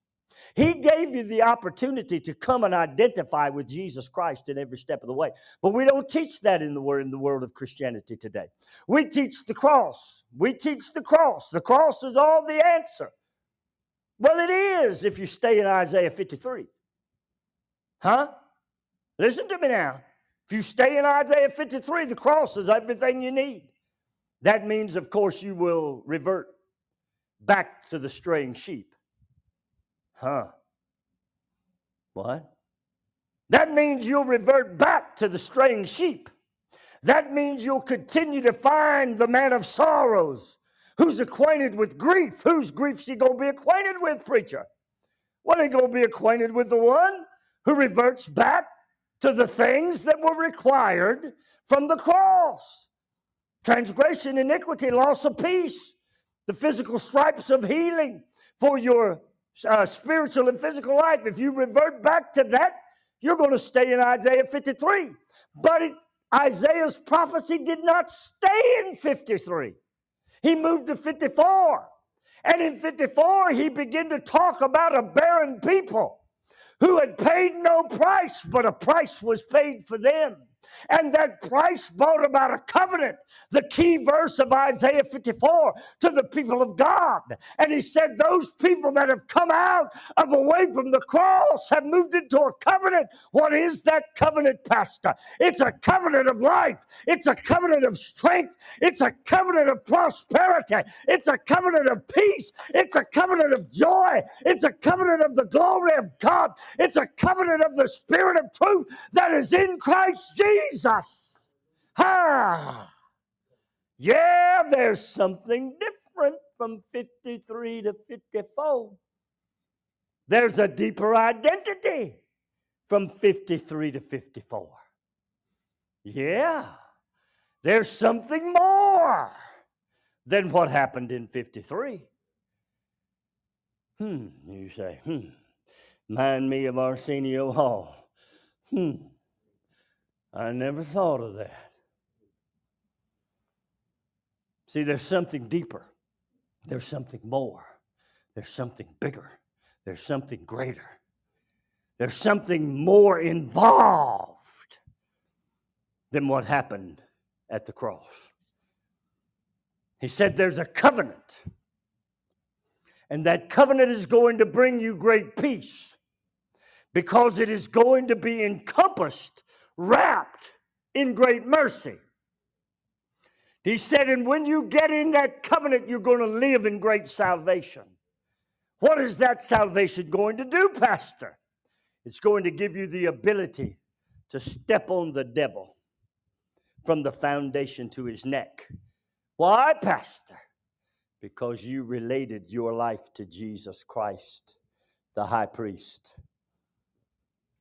[0.57, 5.03] He gave you the opportunity to come and identify with Jesus Christ in every step
[5.03, 5.33] of the way.
[5.61, 8.47] But we don't teach that in the in the world of Christianity today.
[8.88, 10.25] We teach the cross.
[10.35, 11.51] We teach the cross.
[11.51, 13.12] The cross is all the answer.
[14.18, 16.64] Well, it is if you stay in Isaiah 53.
[18.01, 18.29] Huh?
[19.18, 20.01] Listen to me now.
[20.49, 23.68] If you stay in Isaiah 53, the cross is everything you need.
[24.44, 26.48] That means, of course, you will revert
[27.40, 28.94] back to the straying sheep.
[30.12, 30.48] Huh?
[32.12, 32.52] What?
[33.48, 36.28] That means you'll revert back to the straying sheep.
[37.02, 40.59] That means you'll continue to find the man of sorrows
[40.98, 42.42] who's acquainted with grief.
[42.42, 44.66] Whose grief's he to be acquainted with, preacher?
[45.42, 47.24] Well, he to be acquainted with the one
[47.64, 48.66] who reverts back
[49.22, 51.33] to the things that were required
[51.64, 52.88] from the cross
[53.64, 55.94] transgression, iniquity, loss of peace,
[56.46, 58.22] the physical stripes of healing
[58.61, 59.22] for your
[59.68, 61.20] uh, spiritual and physical life.
[61.24, 62.74] If you revert back to that,
[63.20, 65.11] you're going to stay in Isaiah 53.
[65.57, 65.92] But it,
[66.35, 69.72] Isaiah's prophecy did not stay in 53.
[70.42, 71.88] He moved to 54.
[72.44, 76.20] And in 54, he began to talk about a barren people
[76.81, 80.37] who had paid no price, but a price was paid for them.
[80.91, 83.17] And that price brought about a covenant,
[83.51, 87.23] the key verse of Isaiah 54 to the people of God.
[87.59, 91.85] And he said, Those people that have come out of away from the cross have
[91.85, 93.07] moved into a covenant.
[93.33, 95.15] What is that covenant, Pastor?
[95.41, 100.77] It's a covenant of life, it's a covenant of strength, it's a covenant of prosperity,
[101.09, 105.47] it's a covenant of peace, it's a covenant of joy, it's a covenant of the
[105.47, 110.37] glory of God, it's a covenant of the Spirit of truth that is in Christ
[110.37, 110.63] Jesus.
[110.70, 111.50] Jesus.
[111.96, 112.90] Ha!
[113.98, 118.92] Yeah, there's something different from 53 to 54.
[120.27, 122.16] There's a deeper identity
[122.87, 124.68] from 53 to 54.
[126.05, 126.66] Yeah,
[127.62, 129.33] there's something more
[130.27, 132.03] than what happened in 53.
[134.00, 135.29] Hmm, you say, hmm,
[136.09, 137.94] mind me of Arsenio Hall.
[138.70, 138.94] Hmm,
[140.35, 141.70] I never thought of that.
[144.66, 145.87] See, there's something deeper,
[146.64, 147.64] there's something more,
[148.35, 149.38] there's something bigger,
[149.85, 150.99] there's something greater,
[152.01, 154.79] there's something more involved
[156.11, 157.01] than what happened
[157.49, 158.33] at the cross.
[160.01, 161.44] He said there's a covenant,
[163.09, 165.97] and that covenant is going to bring you great peace
[166.92, 169.43] because it is going to be encompassed
[169.77, 170.53] wrapped
[170.95, 171.97] in great mercy.
[173.65, 177.09] He said, and when you get in that covenant, you're going to live in great
[177.09, 177.85] salvation.
[178.81, 181.39] What is that salvation going to do, Pastor?
[182.05, 183.79] It's going to give you the ability
[184.29, 185.77] to step on the devil
[186.85, 188.69] from the foundation to his neck.
[189.37, 190.37] Why, Pastor?
[191.23, 194.59] Because you related your life to Jesus Christ,
[195.17, 196.15] the high priest,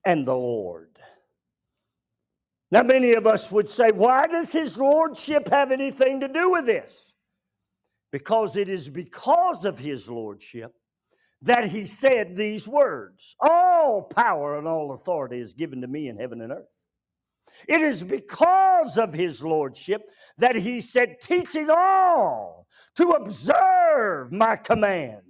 [0.04, 1.00] and the Lord.
[2.74, 6.66] Now, many of us would say, why does his lordship have anything to do with
[6.66, 7.14] this?
[8.12, 10.74] Because it is because of his lordship
[11.44, 16.18] that he said these words All power and all authority is given to me in
[16.18, 16.66] heaven and earth.
[17.68, 20.10] It is because of his lordship
[20.40, 25.22] that he said, teaching all to observe my command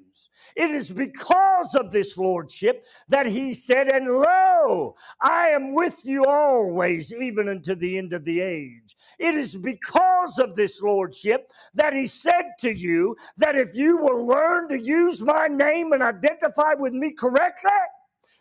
[0.55, 6.25] it is because of this lordship that he said, And lo, I am with you
[6.25, 8.95] always, even unto the end of the age.
[9.19, 14.25] It is because of this lordship that he said to you that if you will
[14.25, 17.71] learn to use my name and identify with me correctly,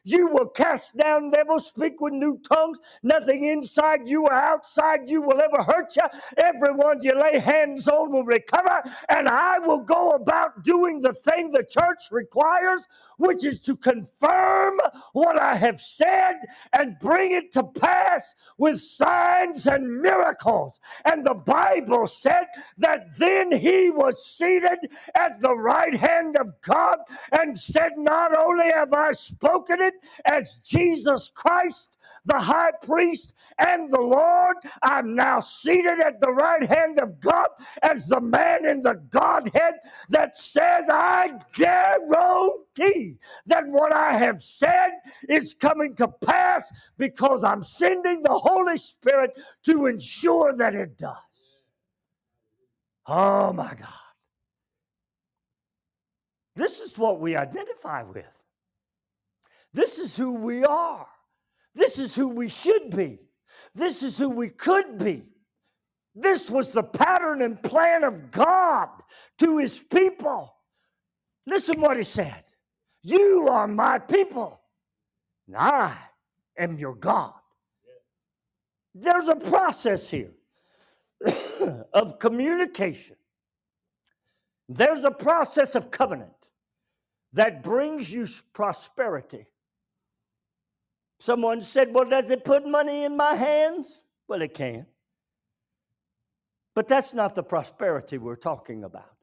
[0.05, 2.81] You will cast down devils, speak with new tongues.
[3.03, 6.03] Nothing inside you or outside you will ever hurt you.
[6.37, 8.83] Everyone you lay hands on will recover.
[9.09, 12.89] And I will go about doing the thing the church requires,
[13.19, 14.81] which is to confirm
[15.13, 16.37] what I have said
[16.73, 20.81] and bring it to pass with signs and miracles.
[21.05, 22.47] And the Bible said
[22.79, 26.99] that then he was seated at the right hand of God
[27.33, 29.95] and said, Not only have I spoken it
[30.25, 34.57] as Jesus Christ, the high priest and the Lord.
[34.83, 37.49] I'm now seated at the right hand of God
[37.83, 39.75] as the man in the Godhead
[40.11, 44.91] that says, I guarantee that what I have said
[45.29, 51.67] is coming to pass because I'm sending the Holy Spirit to ensure that it does.
[53.07, 53.89] Oh my God.
[56.55, 58.43] This is what we identify with.
[59.73, 61.09] This is who we are.
[61.75, 63.19] This is who we should be.
[63.75, 65.23] This is who we could be.
[66.15, 68.89] This was the pattern and plan of God
[69.39, 70.55] to his people.
[71.47, 72.45] Listen what he said
[73.03, 74.61] You are my people,
[75.47, 75.97] and I
[76.59, 77.33] am your God.
[78.95, 80.33] There's a process here
[81.95, 83.17] of communication,
[84.69, 86.31] there's a process of covenant
[87.33, 89.47] that brings you prosperity
[91.23, 94.03] Someone said, Well, does it put money in my hands?
[94.27, 94.87] Well, it can.
[96.75, 99.15] But that's not the prosperity we're talking about.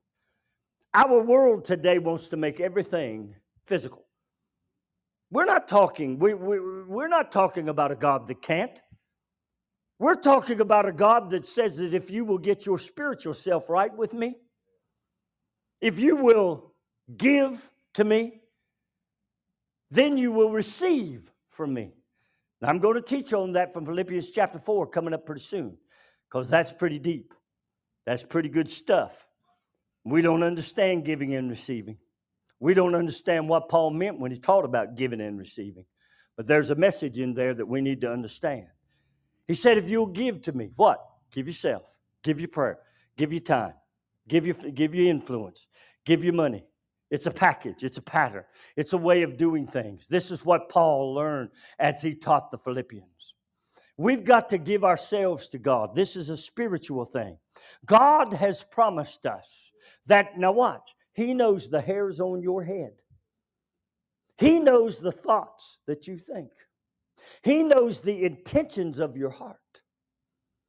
[0.94, 3.36] Our world today wants to make everything
[3.66, 4.06] physical.
[5.30, 8.82] We're not talking, we, we, we're not talking about a God that can't.
[10.00, 13.70] We're talking about a God that says that if you will get your spiritual self
[13.70, 14.38] right with me,
[15.82, 16.72] if you will
[17.18, 18.40] give to me,
[19.92, 21.30] then you will receive
[21.60, 21.92] from me.
[22.62, 25.78] I'm going to teach on that from Philippians chapter 4 coming up pretty soon
[26.30, 27.34] because that's pretty deep.
[28.06, 29.28] That's pretty good stuff.
[30.06, 31.98] We don't understand giving and receiving.
[32.62, 35.84] We don't understand what Paul meant when he taught about giving and receiving.
[36.38, 38.68] But there's a message in there that we need to understand.
[39.46, 41.06] He said, if you'll give to me, what?
[41.30, 42.80] Give yourself, give your prayer,
[43.18, 43.74] give your time,
[44.30, 45.68] give your, give your influence,
[46.06, 46.64] give your money,
[47.12, 48.44] it's a package, it's a pattern,
[48.76, 50.08] it's a way of doing things.
[50.08, 51.50] This is what Paul learned
[51.80, 53.36] as he taught the Philippians.
[53.98, 55.94] We've got to give ourselves to God.
[55.94, 57.38] This is a spiritual thing.
[57.86, 59.74] God has promised us
[60.06, 63.02] that, now watch, He knows the hairs on your head,
[64.38, 66.52] He knows the thoughts that you think,
[67.44, 69.82] He knows the intentions of your heart,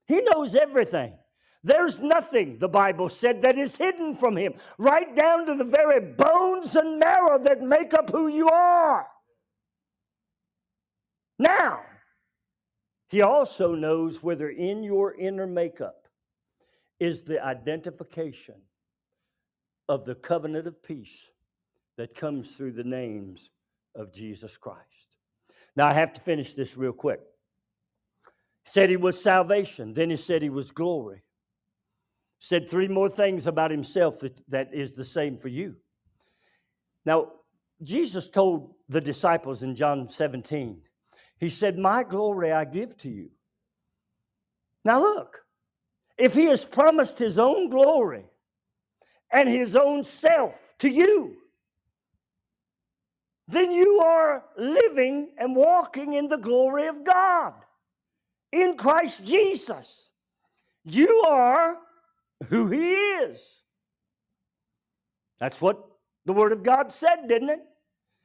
[0.06, 1.16] He knows everything.
[1.62, 6.00] There's nothing, the Bible said, that is hidden from him, right down to the very
[6.00, 9.06] bones and marrow that make up who you are.
[11.38, 11.82] Now,
[13.08, 16.08] he also knows whether in your inner makeup
[16.98, 18.62] is the identification
[19.88, 21.30] of the covenant of peace
[21.98, 23.50] that comes through the names
[23.94, 25.16] of Jesus Christ.
[25.76, 27.20] Now, I have to finish this real quick.
[28.64, 31.22] He said he was salvation, then he said he was glory
[32.40, 35.76] said three more things about himself that, that is the same for you.
[37.04, 37.32] Now,
[37.82, 40.80] Jesus told the disciples in John 17,
[41.38, 43.28] He said, My glory I give to you.
[44.84, 45.44] Now, look,
[46.18, 48.24] if He has promised His own glory
[49.30, 51.36] and His own self to you,
[53.48, 57.52] then you are living and walking in the glory of God
[58.52, 60.12] in Christ Jesus.
[60.84, 61.78] You are
[62.48, 63.62] who he is.
[65.38, 65.82] That's what
[66.26, 67.60] the Word of God said, didn't it?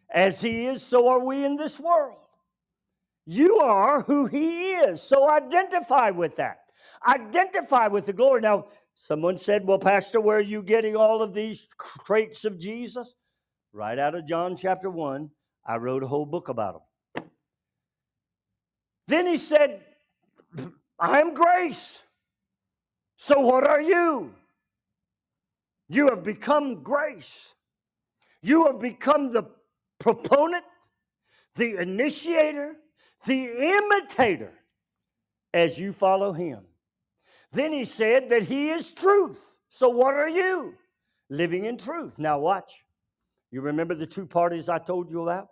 [0.09, 2.19] As he is, so are we in this world.
[3.25, 5.01] You are who he is.
[5.01, 6.59] So identify with that.
[7.05, 8.41] Identify with the glory.
[8.41, 11.67] Now, someone said, Well, Pastor, where are you getting all of these
[12.05, 13.15] traits of Jesus?
[13.73, 15.29] Right out of John chapter 1.
[15.65, 16.81] I wrote a whole book about them.
[19.07, 19.81] Then he said,
[20.99, 22.04] I am grace.
[23.15, 24.33] So, what are you?
[25.87, 27.53] You have become grace.
[28.41, 29.43] You have become the
[29.99, 30.63] proponent,
[31.55, 32.75] the initiator,
[33.25, 34.53] the imitator
[35.53, 36.65] as you follow him.
[37.51, 39.55] Then he said that he is truth.
[39.69, 40.75] So, what are you?
[41.29, 42.19] Living in truth.
[42.19, 42.85] Now, watch.
[43.51, 45.47] You remember the two parties I told you about?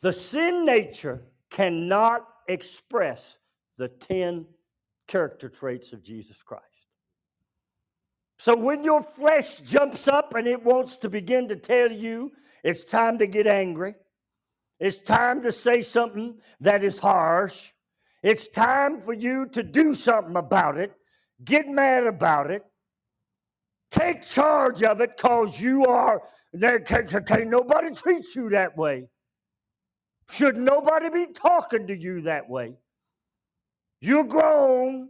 [0.00, 3.38] The sin nature cannot express
[3.78, 4.46] the 10
[5.06, 6.64] character traits of Jesus Christ.
[8.38, 12.32] So when your flesh jumps up and it wants to begin to tell you
[12.62, 13.94] it's time to get angry,
[14.80, 17.72] It's time to say something that is harsh.
[18.22, 20.92] It's time for you to do something about it.
[21.44, 22.62] Get mad about it.
[23.90, 26.20] Take charge of it because you are,
[26.60, 29.08] can't, can't nobody treat you that way.
[30.30, 32.74] Should nobody be talking to you that way?
[34.04, 35.08] You're grown.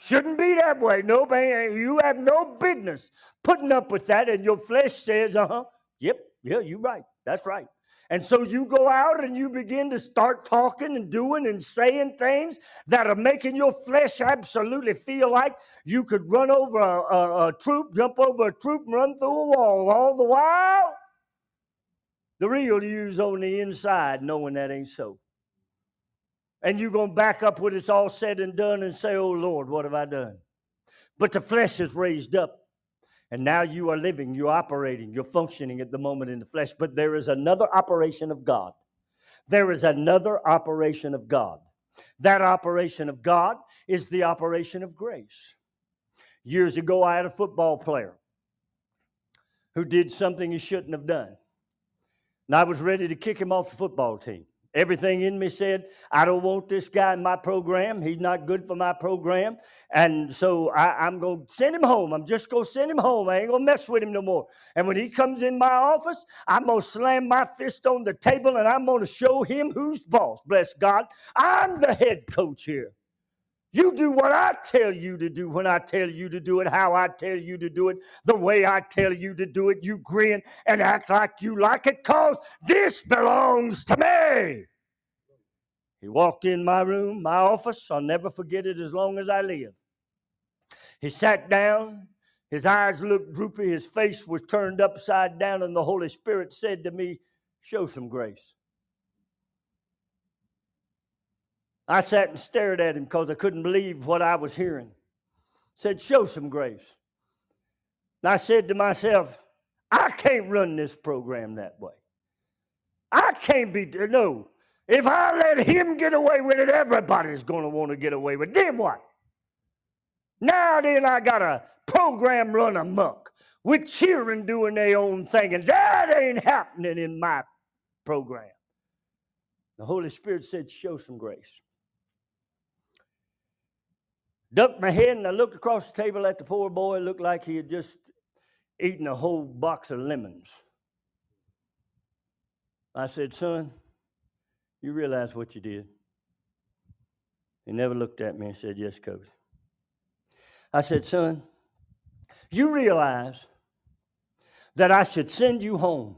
[0.00, 1.02] Shouldn't be that way.
[1.04, 3.10] Nobody, you have no business
[3.44, 4.30] putting up with that.
[4.30, 5.64] And your flesh says, uh huh,
[5.98, 7.02] yep, yeah, you're right.
[7.26, 7.66] That's right.
[8.08, 12.16] And so you go out and you begin to start talking and doing and saying
[12.18, 17.48] things that are making your flesh absolutely feel like you could run over a, a,
[17.48, 19.90] a troop, jump over a troop, and run through a wall.
[19.90, 20.96] All the while,
[22.40, 25.18] the real you's on the inside, knowing that ain't so.
[26.62, 29.30] And you're going to back up when it's all said and done and say, Oh
[29.30, 30.38] Lord, what have I done?
[31.18, 32.56] But the flesh is raised up.
[33.30, 36.72] And now you are living, you're operating, you're functioning at the moment in the flesh.
[36.78, 38.72] But there is another operation of God.
[39.46, 41.60] There is another operation of God.
[42.18, 43.56] That operation of God
[43.86, 45.54] is the operation of grace.
[46.44, 48.16] Years ago, I had a football player
[49.74, 51.36] who did something he shouldn't have done.
[52.48, 54.46] And I was ready to kick him off the football team.
[54.72, 58.00] Everything in me said, I don't want this guy in my program.
[58.02, 59.56] He's not good for my program.
[59.92, 62.12] And so I, am going to send him home.
[62.12, 63.28] I'm just going to send him home.
[63.28, 64.46] I ain't going to mess with him no more.
[64.76, 68.14] And when he comes in my office, I'm going to slam my fist on the
[68.14, 70.40] table and I'm going to show him who's boss.
[70.46, 71.06] Bless God.
[71.34, 72.92] I'm the head coach here.
[73.72, 76.66] You do what I tell you to do when I tell you to do it,
[76.66, 79.78] how I tell you to do it, the way I tell you to do it.
[79.82, 84.64] You grin and act like you like it because this belongs to me.
[86.00, 87.90] He walked in my room, my office.
[87.90, 89.72] I'll never forget it as long as I live.
[91.00, 92.08] He sat down.
[92.50, 93.68] His eyes looked droopy.
[93.68, 97.20] His face was turned upside down, and the Holy Spirit said to me,
[97.60, 98.56] Show some grace.
[101.90, 104.92] I sat and stared at him because I couldn't believe what I was hearing.
[105.74, 106.94] Said, Show some grace.
[108.22, 109.36] And I said to myself,
[109.90, 111.94] I can't run this program that way.
[113.10, 114.50] I can't be, no.
[114.86, 118.36] If I let him get away with it, everybody's going to want to get away
[118.36, 118.54] with it.
[118.54, 119.02] Then what?
[120.40, 123.32] Now then, I got a program run amok
[123.64, 127.42] with children doing their own thing, and that ain't happening in my
[128.04, 128.48] program.
[129.76, 131.60] The Holy Spirit said, Show some grace
[134.52, 136.96] ducked my head and I looked across the table at the poor boy.
[136.96, 137.98] It looked like he had just
[138.80, 140.52] eaten a whole box of lemons.
[142.94, 143.70] I said, Son,
[144.82, 145.86] you realize what you did?
[147.64, 149.28] He never looked at me and said, Yes, coach.
[150.72, 151.42] I said, Son,
[152.50, 153.46] you realize
[154.76, 156.16] that I should send you home.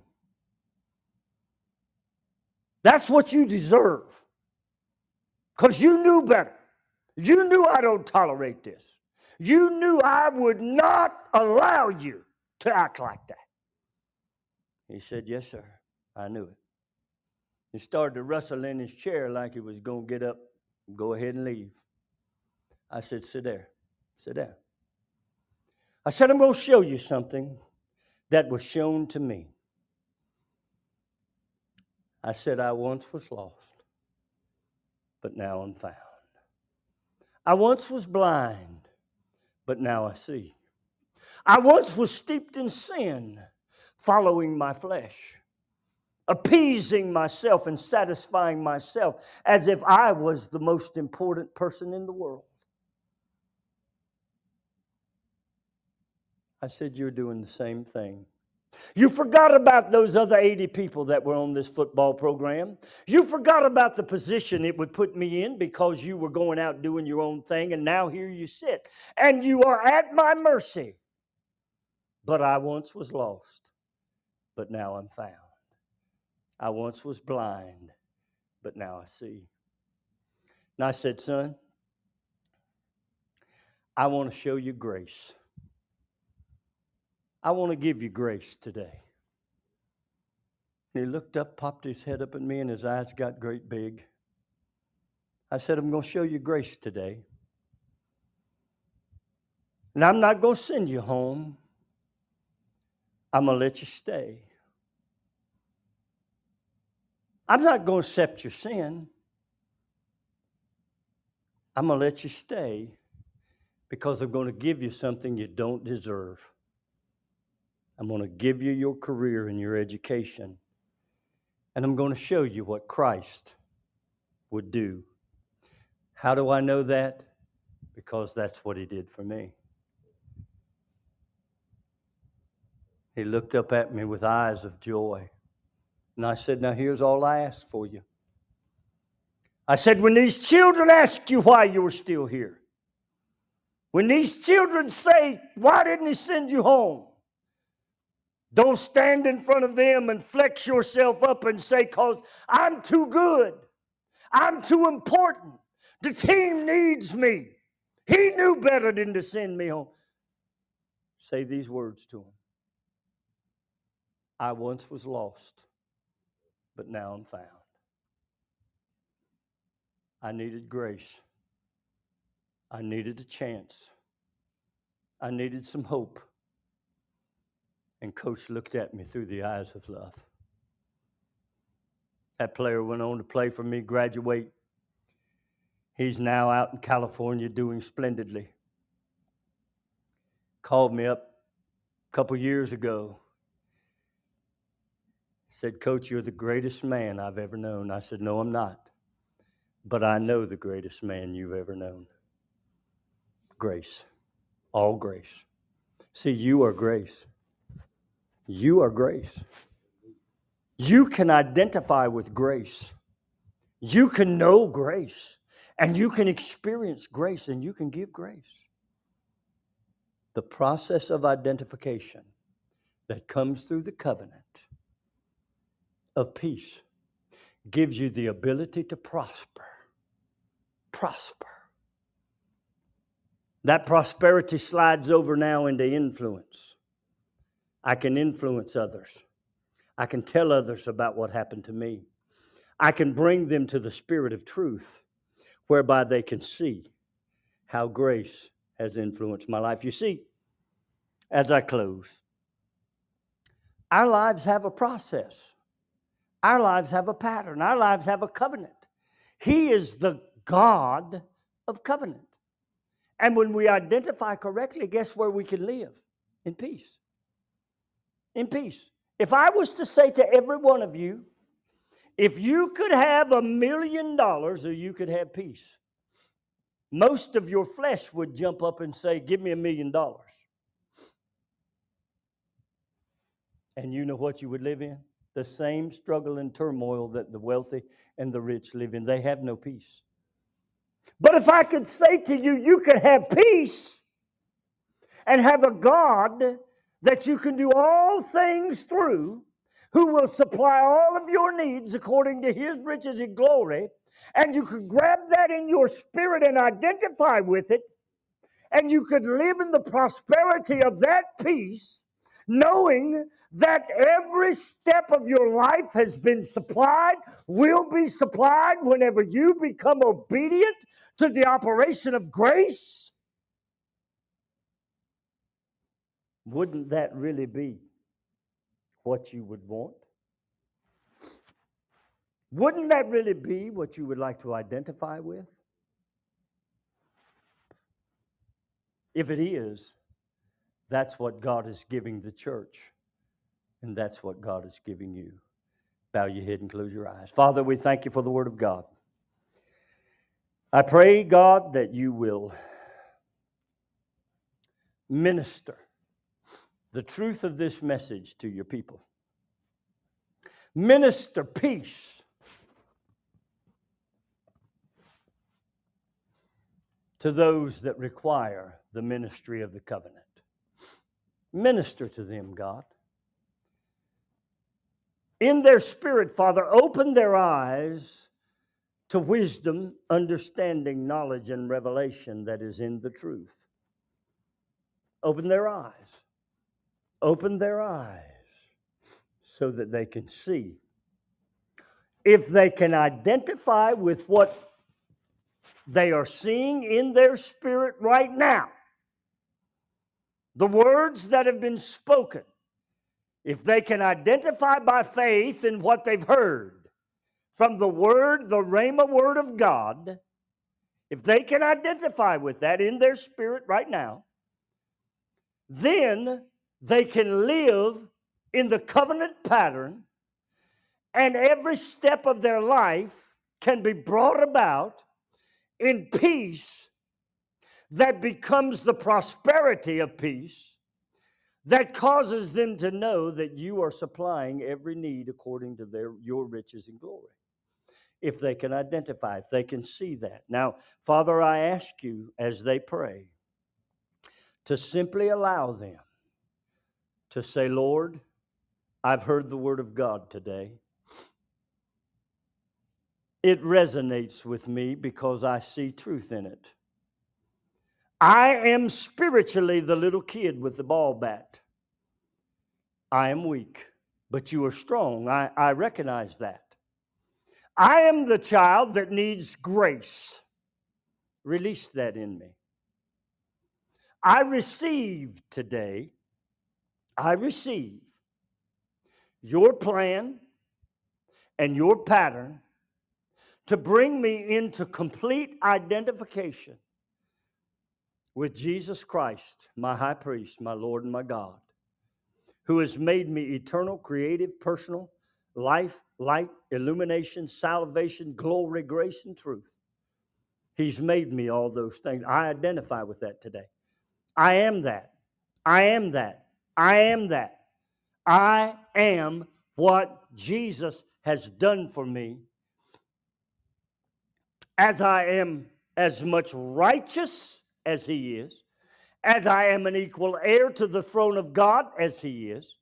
[2.83, 4.25] That's what you deserve
[5.57, 6.55] because you knew better.
[7.17, 8.99] You knew I don't tolerate this.
[9.39, 12.25] You knew I would not allow you
[12.61, 13.37] to act like that.
[14.89, 15.65] He said, Yes, sir.
[16.15, 16.57] I knew it.
[17.73, 20.39] He started to rustle in his chair like he was going to get up,
[20.95, 21.71] go ahead and leave.
[22.91, 23.69] I said, Sit there.
[24.17, 24.55] Sit down.
[26.05, 27.57] I said, I'm going to show you something
[28.31, 29.49] that was shown to me.
[32.25, 33.83] I said, I once was lost,
[35.21, 35.97] but now I'm found.
[37.45, 38.89] I once was blind,
[39.67, 40.55] but now I see.
[41.45, 43.41] I once was steeped in sin,
[43.99, 45.41] following my flesh,
[46.29, 52.13] appeasing myself and satisfying myself as if I was the most important person in the
[52.13, 52.45] world.
[56.63, 58.25] I said, You're doing the same thing.
[58.95, 62.79] You forgot about those other 80 people that were on this football program.
[63.07, 66.83] You forgot about the position it would put me in because you were going out
[66.83, 68.89] doing your own thing, and now here you sit.
[69.17, 70.97] And you are at my mercy.
[72.25, 73.73] But I once was lost,
[74.57, 75.35] but now I'm found.
[76.61, 77.91] I once was blind,
[78.63, 79.49] but now I see.
[80.79, 81.57] And I said, Son,
[83.97, 85.35] I want to show you grace.
[87.43, 89.01] I want to give you grace today.
[90.95, 93.69] And he looked up, popped his head up at me, and his eyes got great
[93.69, 94.05] big.
[95.51, 97.25] I said, I'm going to show you grace today.
[99.95, 101.57] And I'm not going to send you home.
[103.33, 104.43] I'm going to let you stay.
[107.49, 109.09] I'm not going to accept your sin.
[111.75, 112.91] I'm going to let you stay
[113.89, 116.51] because I'm going to give you something you don't deserve.
[118.03, 120.59] I'm going to give you your career and your education.
[121.77, 123.55] And I'm going to show you what Christ
[124.51, 125.05] would do.
[126.13, 127.23] How do I know that?
[127.95, 129.53] Because that's what he did for me.
[133.15, 135.31] He looked up at me with eyes of joy.
[136.17, 138.03] And I said, Now here's all I ask for you.
[139.69, 142.59] I said, When these children ask you why you were still here,
[143.93, 147.07] when these children say, Why didn't he send you home?
[148.55, 153.07] Don't stand in front of them and flex yourself up and say, Because I'm too
[153.07, 153.55] good.
[154.33, 155.55] I'm too important.
[156.03, 157.49] The team needs me.
[158.07, 159.89] He knew better than to send me home.
[161.19, 162.33] Say these words to him
[164.41, 165.65] I once was lost,
[166.77, 167.47] but now I'm found.
[170.21, 171.21] I needed grace.
[172.71, 173.93] I needed a chance.
[175.21, 176.19] I needed some hope.
[178.03, 180.13] And coach looked at me through the eyes of love.
[182.39, 184.49] That player went on to play for me, graduate.
[185.97, 188.49] He's now out in California doing splendidly.
[190.63, 191.31] Called me up
[192.13, 193.21] a couple years ago.
[195.49, 197.93] Said, Coach, you're the greatest man I've ever known.
[197.93, 198.81] I said, No, I'm not.
[199.85, 202.07] But I know the greatest man you've ever known
[203.59, 204.07] grace,
[204.73, 205.45] all grace.
[206.13, 207.29] See, you are grace.
[208.55, 209.47] You are grace.
[210.77, 212.93] You can identify with grace.
[213.81, 215.39] You can know grace.
[215.79, 218.63] And you can experience grace and you can give grace.
[220.35, 222.25] The process of identification
[223.09, 224.69] that comes through the covenant
[226.15, 226.83] of peace
[227.71, 229.65] gives you the ability to prosper.
[230.93, 231.47] Prosper.
[233.65, 236.77] That prosperity slides over now into influence.
[237.85, 239.25] I can influence others.
[239.99, 242.03] I can tell others about what happened to me.
[242.79, 245.03] I can bring them to the spirit of truth
[245.67, 246.93] whereby they can see
[247.67, 249.85] how grace has influenced my life.
[249.85, 250.23] You see,
[251.31, 252.23] as I close,
[253.91, 255.55] our lives have a process,
[256.43, 258.73] our lives have a pattern, our lives have a covenant.
[259.39, 261.23] He is the God
[261.69, 262.27] of covenant.
[263.19, 265.93] And when we identify correctly, guess where we can live?
[266.45, 266.99] In peace.
[268.35, 268.91] In peace.
[269.19, 271.25] If I was to say to every one of you,
[272.19, 275.79] if you could have a million dollars or you could have peace,
[276.91, 280.47] most of your flesh would jump up and say, Give me a million dollars.
[283.77, 284.99] And you know what you would live in?
[285.35, 287.83] The same struggle and turmoil that the wealthy
[288.19, 289.05] and the rich live in.
[289.05, 290.03] They have no peace.
[291.19, 294.03] But if I could say to you, you could have peace
[295.27, 296.59] and have a God
[297.03, 299.43] that you can do all things through,
[299.93, 303.89] who will supply all of your needs according to his riches and glory,
[304.35, 307.83] and you could grab that in your spirit and identify with it,
[308.71, 312.07] and you could live in the prosperity of that peace,
[312.49, 319.55] knowing that every step of your life has been supplied, will be supplied whenever you
[319.61, 320.77] become obedient
[321.19, 323.12] to the operation of grace?
[326.45, 327.79] Wouldn't that really be
[329.05, 329.95] what you would want?
[332.51, 335.47] Wouldn't that really be what you would like to identify with?
[339.15, 339.95] If it is,
[340.91, 342.93] that's what God is giving the church,
[343.83, 345.33] and that's what God is giving you.
[346.13, 347.31] Bow your head and close your eyes.
[347.31, 348.85] Father, we thank you for the Word of God.
[350.73, 352.55] I pray, God, that you will
[355.09, 355.77] minister
[356.93, 359.07] the truth of this message to your people.
[360.75, 362.23] Minister peace
[367.19, 370.19] to those that require the ministry of the covenant.
[371.53, 372.85] Minister to them, God.
[375.41, 378.29] In their spirit, Father, open their eyes
[379.09, 383.67] to wisdom, understanding, knowledge, and revelation that is in the truth.
[385.23, 386.23] Open their eyes
[387.23, 388.19] open their eyes
[389.43, 390.75] so that they can see.
[392.25, 394.73] If they can identify with what
[395.87, 398.69] they are seeing in their spirit right now,
[400.55, 402.43] the words that have been spoken,
[403.45, 406.89] if they can identify by faith in what they've heard
[407.53, 410.19] from the word, the Rhema word of God,
[411.11, 414.25] if they can identify with that in their spirit right now,
[415.69, 416.43] then
[416.83, 417.97] they can live
[418.53, 420.03] in the covenant pattern
[421.15, 423.29] and every step of their life
[423.61, 425.03] can be brought about
[425.79, 426.91] in peace
[427.91, 430.77] that becomes the prosperity of peace
[431.65, 436.47] that causes them to know that you are supplying every need according to their your
[436.47, 437.29] riches and glory.
[438.21, 440.43] If they can identify if they can see that.
[440.49, 443.27] Now father i ask you as they pray
[444.65, 445.99] to simply allow them
[447.33, 448.21] to say lord
[449.03, 450.71] i've heard the word of god today
[453.43, 456.75] it resonates with me because i see truth in it
[458.23, 461.59] I am spiritually the little kid with the ball bat.
[463.11, 463.85] I am weak,
[464.31, 465.29] but you are strong.
[465.29, 466.63] I, I recognize that.
[467.77, 470.41] I am the child that needs grace.
[471.43, 472.55] Release that in me.
[474.23, 476.13] I receive today,
[477.17, 478.01] I receive
[479.43, 480.39] your plan
[481.59, 482.61] and your pattern
[483.67, 486.79] to bring me into complete identification
[488.35, 491.59] with Jesus Christ, my high priest, my Lord and my God,
[492.65, 495.11] who has made me eternal, creative, personal,
[495.55, 499.77] life, light, illumination, salvation, glory, grace, and truth.
[500.75, 502.25] He's made me all those things.
[502.27, 503.67] I identify with that today.
[504.37, 505.13] I am that.
[505.67, 506.42] I am that.
[506.77, 507.59] I am that.
[508.27, 512.39] I am what Jesus has done for me.
[514.79, 515.67] As I am
[515.97, 518.65] as much righteous as he is,
[519.25, 522.79] as I am an equal heir to the throne of God as he is,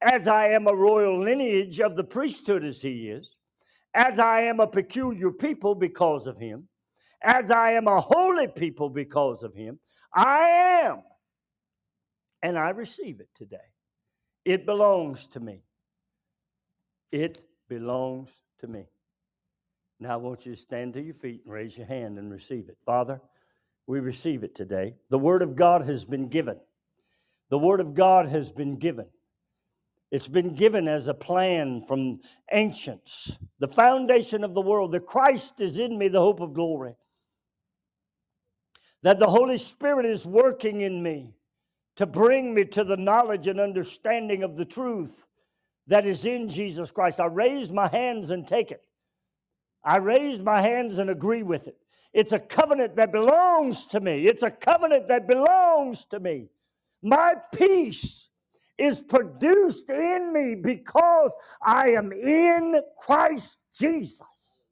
[0.00, 3.36] as I am a royal lineage of the priesthood as he is,
[3.94, 6.68] as I am a peculiar people because of him,
[7.22, 9.78] as I am a holy people because of him,
[10.14, 11.02] I am.
[12.42, 13.58] And I receive it today.
[14.44, 15.62] It belongs to me.
[17.12, 17.38] It
[17.68, 18.86] belongs to me.
[20.00, 22.68] Now I want you to stand to your feet and raise your hand and receive
[22.68, 22.76] it.
[22.84, 23.20] Father,
[23.86, 24.94] we receive it today.
[25.10, 26.58] The Word of God has been given.
[27.50, 29.06] The Word of God has been given.
[30.10, 32.20] It's been given as a plan from
[32.50, 36.94] ancients, the foundation of the world, that Christ is in me, the hope of glory.
[39.02, 41.34] That the Holy Spirit is working in me
[41.96, 45.26] to bring me to the knowledge and understanding of the truth
[45.86, 47.20] that is in Jesus Christ.
[47.20, 48.88] I raise my hands and take it.
[49.84, 51.76] I raise my hands and agree with it.
[52.12, 54.26] It's a covenant that belongs to me.
[54.26, 56.48] It's a covenant that belongs to me.
[57.02, 58.28] My peace
[58.78, 61.32] is produced in me because
[61.62, 64.64] I am in Christ Jesus.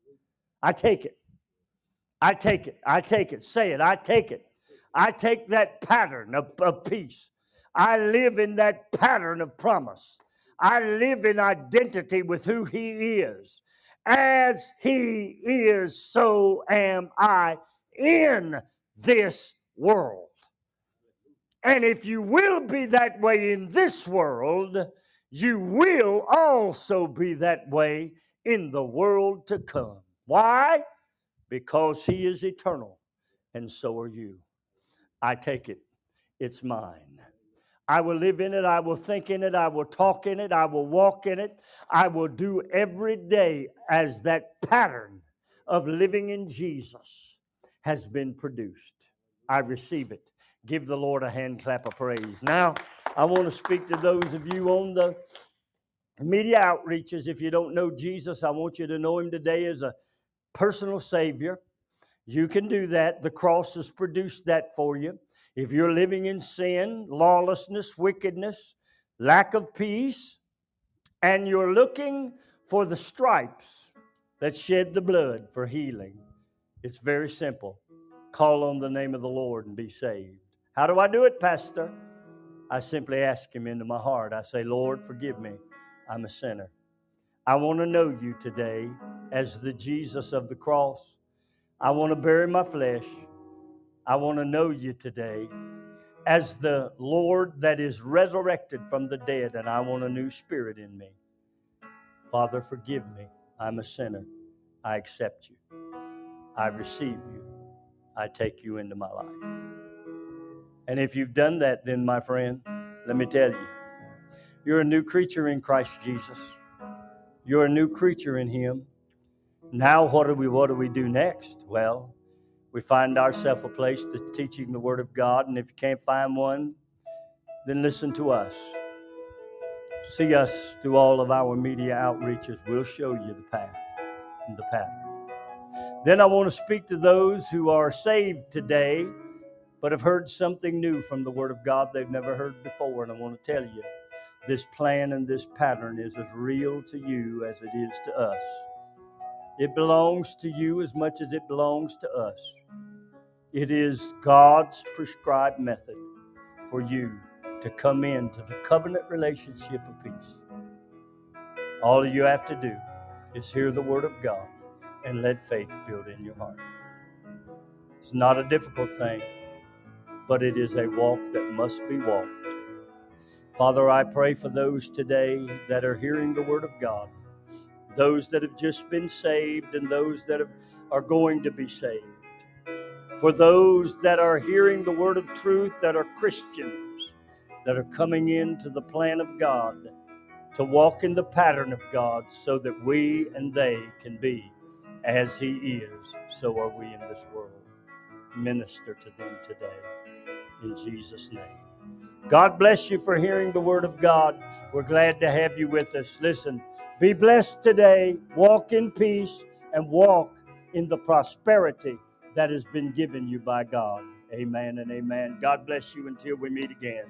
[0.63, 1.17] I take it.
[2.21, 2.79] I take it.
[2.87, 3.43] I take it.
[3.43, 3.81] Say it.
[3.81, 4.47] I take it.
[4.95, 7.31] I take that pattern of, of peace.
[7.75, 10.19] I live in that pattern of promise.
[10.59, 13.63] I live in identity with who He is.
[14.07, 17.59] As he is, so am I
[17.97, 18.61] in
[18.97, 20.29] this world.
[21.63, 24.77] And if you will be that way in this world,
[25.31, 28.15] you will also be that way
[28.45, 29.99] in the world to come.
[30.25, 30.83] Why?
[31.51, 32.99] Because he is eternal,
[33.53, 34.39] and so are you.
[35.23, 35.81] I take it,
[36.39, 37.21] it's mine.
[37.91, 38.65] I will live in it.
[38.65, 39.53] I will think in it.
[39.53, 40.53] I will talk in it.
[40.53, 41.59] I will walk in it.
[41.91, 45.23] I will do every day as that pattern
[45.67, 47.39] of living in Jesus
[47.81, 49.11] has been produced.
[49.49, 50.31] I receive it.
[50.67, 52.45] Give the Lord a hand clap of praise.
[52.45, 52.75] Now,
[53.17, 55.17] I want to speak to those of you on the
[56.21, 57.27] media outreaches.
[57.27, 59.95] If you don't know Jesus, I want you to know him today as a
[60.53, 61.59] personal Savior.
[62.33, 63.23] You can do that.
[63.23, 65.19] The cross has produced that for you.
[65.57, 68.77] If you're living in sin, lawlessness, wickedness,
[69.19, 70.39] lack of peace,
[71.23, 72.35] and you're looking
[72.67, 73.91] for the stripes
[74.39, 76.19] that shed the blood for healing,
[76.85, 77.81] it's very simple.
[78.31, 80.39] Call on the name of the Lord and be saved.
[80.77, 81.91] How do I do it, Pastor?
[82.71, 84.33] I simply ask Him into my heart.
[84.33, 85.51] I say, Lord, forgive me.
[86.09, 86.71] I'm a sinner.
[87.45, 88.89] I want to know you today
[89.33, 91.17] as the Jesus of the cross.
[91.83, 93.07] I want to bury my flesh.
[94.07, 95.49] I want to know you today
[96.27, 100.79] as the Lord that is resurrected from the dead, and I want a new spirit
[100.79, 101.09] in me.
[102.31, 103.25] Father, forgive me.
[103.59, 104.25] I'm a sinner.
[104.85, 105.57] I accept you.
[106.55, 107.43] I receive you.
[108.15, 109.27] I take you into my life.
[110.87, 112.61] And if you've done that, then, my friend,
[113.07, 113.67] let me tell you,
[114.67, 116.59] you're a new creature in Christ Jesus.
[117.47, 118.83] You're a new creature in Him.
[119.73, 121.65] Now, what do we what do we do next?
[121.69, 122.13] Well,
[122.73, 125.47] we find ourselves a place to teaching the Word of God.
[125.47, 126.75] And if you can't find one,
[127.67, 128.57] then listen to us.
[130.03, 132.59] See us through all of our media outreaches.
[132.67, 133.77] We'll show you the path
[134.49, 135.29] and the pattern.
[136.05, 139.07] Then I want to speak to those who are saved today,
[139.81, 143.05] but have heard something new from the Word of God they've never heard before.
[143.05, 143.83] And I want to tell you
[144.49, 148.43] this plan and this pattern is as real to you as it is to us.
[149.59, 152.55] It belongs to you as much as it belongs to us.
[153.53, 155.97] It is God's prescribed method
[156.69, 157.13] for you
[157.61, 160.41] to come into the covenant relationship of peace.
[161.83, 162.77] All you have to do
[163.35, 164.49] is hear the word of God
[165.07, 166.59] and let faith build in your heart.
[167.99, 169.23] It's not a difficult thing,
[170.29, 172.55] but it is a walk that must be walked.
[173.57, 177.11] Father, I pray for those today that are hearing the word of God,
[177.97, 180.51] those that have just been saved, and those that have,
[180.91, 182.05] are going to be saved.
[183.19, 187.15] For those that are hearing the word of truth that are Christians,
[187.67, 189.77] that are coming into the plan of God
[190.55, 194.51] to walk in the pattern of God so that we and they can be
[195.05, 197.51] as He is, so are we in this world.
[198.37, 199.67] Minister to them today.
[200.63, 201.45] In Jesus' name.
[202.29, 204.43] God bless you for hearing the word of God.
[204.73, 206.19] We're glad to have you with us.
[206.21, 206.63] Listen,
[207.01, 210.37] be blessed today, walk in peace, and walk
[210.75, 211.99] in the prosperity
[212.37, 214.05] that has been given you by God.
[214.35, 215.39] Amen and amen.
[215.41, 217.07] God bless you until we meet again.